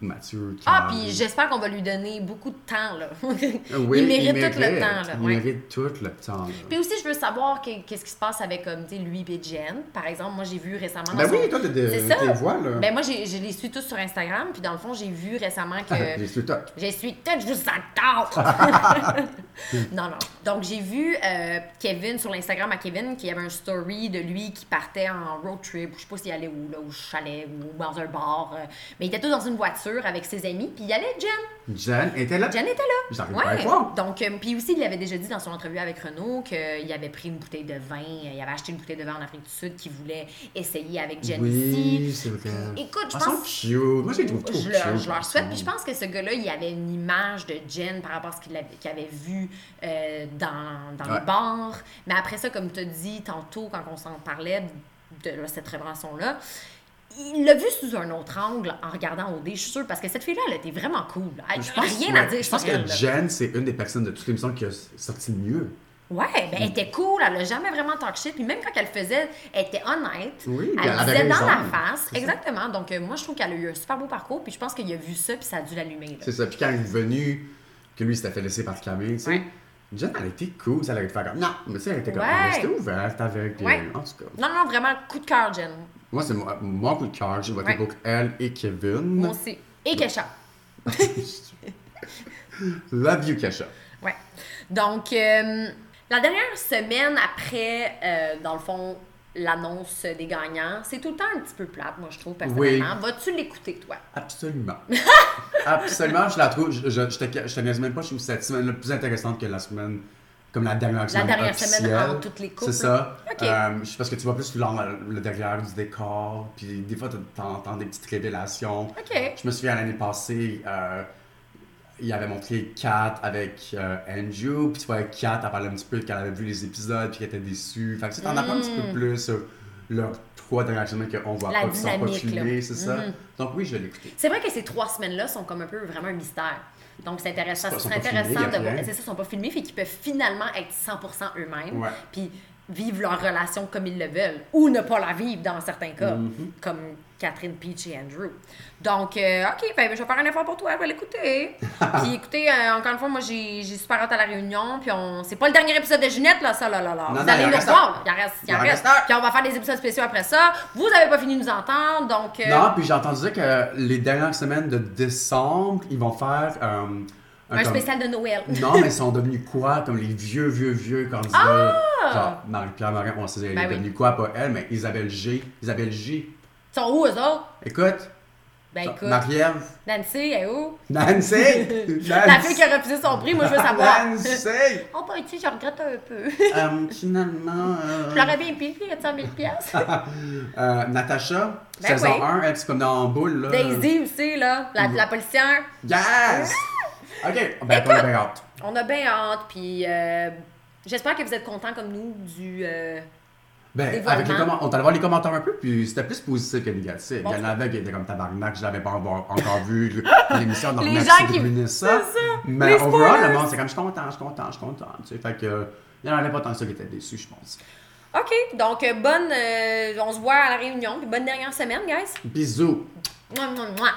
[0.00, 0.56] Mathieu.
[0.64, 3.08] Ah, puis j'espère qu'on va lui donner beaucoup de temps, là.
[3.22, 5.12] Oui, il mérite tout le temps, là.
[5.14, 5.34] Il ouais.
[5.34, 6.46] mérite tout le temps.
[6.68, 9.24] Puis aussi, je veux savoir que- qu'est-ce qui se passe avec, comme, tu sais, lui
[9.28, 9.82] et Jen.
[9.92, 11.04] Par exemple, moi, j'ai vu récemment...
[11.16, 12.70] Ben son- oui, toi, t'as des- tes voix, là.
[12.80, 14.48] Ben moi, je les suis tous sur Instagram.
[14.52, 15.94] Puis dans le fond, j'ai vu récemment que...
[16.18, 16.60] J'ai su toi.
[16.76, 18.30] Je suis toute, je vous adore!
[19.92, 20.18] non, non.
[20.44, 24.52] Donc, j'ai vu euh, Kevin sur l'Instagram à Kevin qui avait un story de lui
[24.52, 25.94] qui partait en road trip.
[25.96, 28.52] Je sais pas s'il allait où, là, au chalet ou dans un bar.
[28.54, 28.64] euh,
[29.00, 30.70] mais il était tout dans une voiture avec ses amis.
[30.74, 31.76] Puis il y allait Jen.
[31.76, 32.50] Jen était là.
[32.50, 32.94] Jen était là.
[33.10, 33.94] J'arrive pas à.
[33.96, 37.08] Donc, euh, puis aussi, il avait déjà dit dans son entrevue avec Renault qu'il avait
[37.10, 37.98] pris une bouteille de vin.
[38.00, 41.00] euh, Il avait acheté une bouteille de vin en Afrique du Sud qu'il voulait essayer
[41.00, 42.12] avec Jen Oui, ici.
[42.14, 42.50] c'est vrai.
[42.76, 43.60] Écoute, je pense.
[43.60, 43.72] cute.
[44.04, 45.48] Moi, je les trouve trop Je leur, je leur souhaite.
[45.48, 48.36] Puis je pense que ce gars-là, il avait une image de Jen par rapport à
[48.36, 49.48] ce qu'il avait, qu'il avait vu
[49.82, 51.20] euh, dans, dans Ouais.
[51.20, 51.72] le bar.
[52.06, 54.62] Mais après ça, comme tu as dit tantôt, quand on s'en parlait
[55.24, 56.38] de cette relation-là,
[57.16, 60.08] il l'a vu sous un autre angle en regardant OD, je suis sûre, parce que
[60.08, 61.30] cette fille-là, elle était vraiment cool.
[61.54, 62.84] Elle Je pense, rien à dire je pense elle.
[62.84, 62.90] que.
[62.92, 65.70] Jen, c'est une des personnes de toute l'émission qui a sorti le mieux.
[66.10, 68.86] Ouais, ben elle était cool, elle a jamais vraiment talk shit, puis même quand elle
[68.92, 70.42] le faisait, elle était honnête.
[70.46, 71.46] Oui, elle elle disait dans raison.
[71.46, 72.08] la face.
[72.10, 72.18] Ça.
[72.18, 72.68] Exactement.
[72.70, 74.72] Donc euh, moi je trouve qu'elle a eu un super beau parcours, puis je pense
[74.72, 76.16] qu'il a vu ça puis ça a dû l'allumer.
[76.22, 76.46] C'est ça.
[76.46, 77.50] Puis quand il est venu,
[77.94, 79.30] que lui, il s'était fait laisser par Camille, tu sais.
[79.32, 79.42] Ouais.
[79.96, 80.84] Jen, elle était cool.
[80.84, 81.40] Ça, elle allait te faire comme.
[81.40, 82.20] Non, mais sais, elle était comme.
[82.22, 82.28] Ouais.
[82.52, 83.60] Elle était ouverte avec.
[83.60, 83.82] Ouais.
[83.94, 84.24] En tout cas.
[84.38, 85.70] Non, non, vraiment coup de cœur, Jen.
[86.12, 87.42] Moi, c'est mon, mon coup de cœur.
[87.42, 87.76] J'ai voté Ouais.
[87.76, 89.00] pour elle et Kevin.
[89.16, 89.58] Moi aussi.
[89.84, 90.26] Et Kesha.
[92.92, 93.64] Love you, Kesha.
[94.02, 94.14] Ouais.
[94.70, 95.68] Donc, euh,
[96.10, 98.96] la dernière semaine après, euh, dans le fond,
[99.38, 102.96] l'annonce des gagnants, c'est tout le temps un petit peu plate, moi, je trouve, personnellement.
[103.00, 103.96] Vas-tu l'écouter, toi?
[104.14, 104.76] Absolument.
[105.66, 106.70] Absolument, je la trouve.
[106.70, 109.40] Je, je, je te, je te niaise même pas, je trouve cette semaine plus intéressante
[109.40, 110.00] que la semaine.
[110.50, 111.26] Comme la dernière semaine.
[111.26, 112.72] dernière semaine entre toutes les couples.
[112.72, 113.18] C'est ça.
[113.30, 113.42] Ok.
[113.42, 114.64] Euh, parce que tu vois plus le,
[115.14, 118.88] le derrière du décor, puis des fois, tu entends des petites révélations.
[119.12, 121.02] Je me souviens l'année passée, euh,
[122.00, 125.86] il avait montré Kat avec euh, Andrew, puis tu vois, Kat, elle parlait un petit
[125.88, 127.96] peu qu'elle avait vu les épisodes, puis qu'elle était déçue.
[127.98, 129.40] Fait que tu t'en apprends un petit peu plus sur
[129.90, 131.52] leurs trois dernières semaines qu'on voit.
[131.52, 132.96] La pas, qui sont pas filmées, c'est ça.
[132.96, 133.12] Mhm.
[133.38, 134.12] Donc oui, je vais l'écouter.
[134.16, 136.60] C'est vrai que ces trois semaines-là sont comme un peu vraiment un mystère.
[137.04, 137.68] Donc, c'est intéressant.
[137.68, 138.74] Ils Ce sont serait pas filmés, intéressant a de voir.
[138.78, 141.80] C'est ça, ils sont pas filmés, fait qu'ils peuvent finalement être 100% eux-mêmes.
[141.80, 141.88] Ouais.
[142.10, 142.30] Puis
[142.68, 144.40] vivre leur relation comme ils le veulent.
[144.52, 146.12] Ou ne pas la vivre dans certains cas.
[146.14, 146.52] Mhm.
[146.60, 146.78] Comme
[147.18, 148.28] Catherine Peach et Andrew.
[148.80, 151.56] Donc, euh, OK, ben, je vais faire un effort pour toi, je vais l'écouter.
[152.02, 154.78] puis écoutez, euh, encore une fois, moi, j'ai super hâte à la réunion.
[154.80, 155.24] Puis on...
[155.24, 157.06] c'est pas le dernier épisode de Ginette, là, ça, là, là, là.
[157.08, 157.50] Non, Vous non, allez un.
[157.50, 157.58] là.
[158.06, 158.86] Il en reste, il en reste.
[159.06, 160.52] Puis on va faire des épisodes spéciaux après ça.
[160.76, 162.38] Vous avez pas fini de nous entendre, donc...
[162.38, 166.52] euh, Non, puis j'ai entendu dire que les dernières semaines de décembre, ils vont faire
[167.50, 168.42] un comme- spécial de Noël.
[168.60, 169.82] Non, mais ils sont devenus quoi?
[169.86, 171.74] Comme les vieux, vieux, vieux candidats.
[172.12, 173.54] Genre, Marie-Pierre Morin, on sait, elle Ah!
[173.54, 173.74] Ben est oui.
[173.76, 174.12] devenue quoi?
[174.16, 175.42] Pas elle, mais Isabelle G.
[175.62, 176.28] Isabelle G.
[176.28, 177.48] Ils sont où, eux autres?
[177.64, 178.08] Écoute,
[178.74, 179.62] Ben écoute, Marie-Ève.
[179.86, 180.78] Nancy, elle est où?
[180.90, 181.34] Nancy!
[182.08, 184.06] La fille qui a refusé son prix, moi je veux savoir.
[184.06, 184.48] Nancy!
[184.94, 186.14] Oh, ben, tu je regrette un peu.
[186.54, 187.76] Euh, finalement.
[187.82, 189.76] euh, Je l'aurais bien payé, 400 000 piastres.
[190.58, 192.22] euh, Natacha, Ben saison oui.
[192.22, 193.48] 1, elle, c'est comme dans boule, là.
[193.50, 195.62] Daisy aussi, là, la, la policière.
[195.88, 196.52] Yes!
[197.26, 198.42] Ok, ben, on a bien hâte.
[198.62, 200.30] On a bien hâte, puis euh,
[200.86, 202.60] j'espère que vous êtes contents comme nous du...
[202.64, 203.00] euh,
[203.74, 206.70] Ben, avec les on allé voir les commentaires un peu, puis c'était plus positif que
[206.70, 207.22] négatif.
[207.22, 210.02] Bon, Il y en avait qui étaient comme tabarnak, je l'avais pas encore vu,
[210.38, 211.86] l'émission dans Les le gens qui- ça.
[212.00, 213.28] ça, Mais les overall, spoilers.
[213.28, 214.86] le monde, c'est comme je suis content, je suis content, je suis content.
[215.06, 215.66] Tu sais, fait que,
[216.04, 217.58] il y en avait pas tant que ça qui étaient déçus, je pense.
[218.14, 219.30] OK, donc euh, bonne...
[219.30, 222.12] euh, on se voit à la réunion, puis bonne dernière semaine, guys.
[222.24, 222.86] Bisous!
[223.36, 223.90] Mouah, mouah, mouah.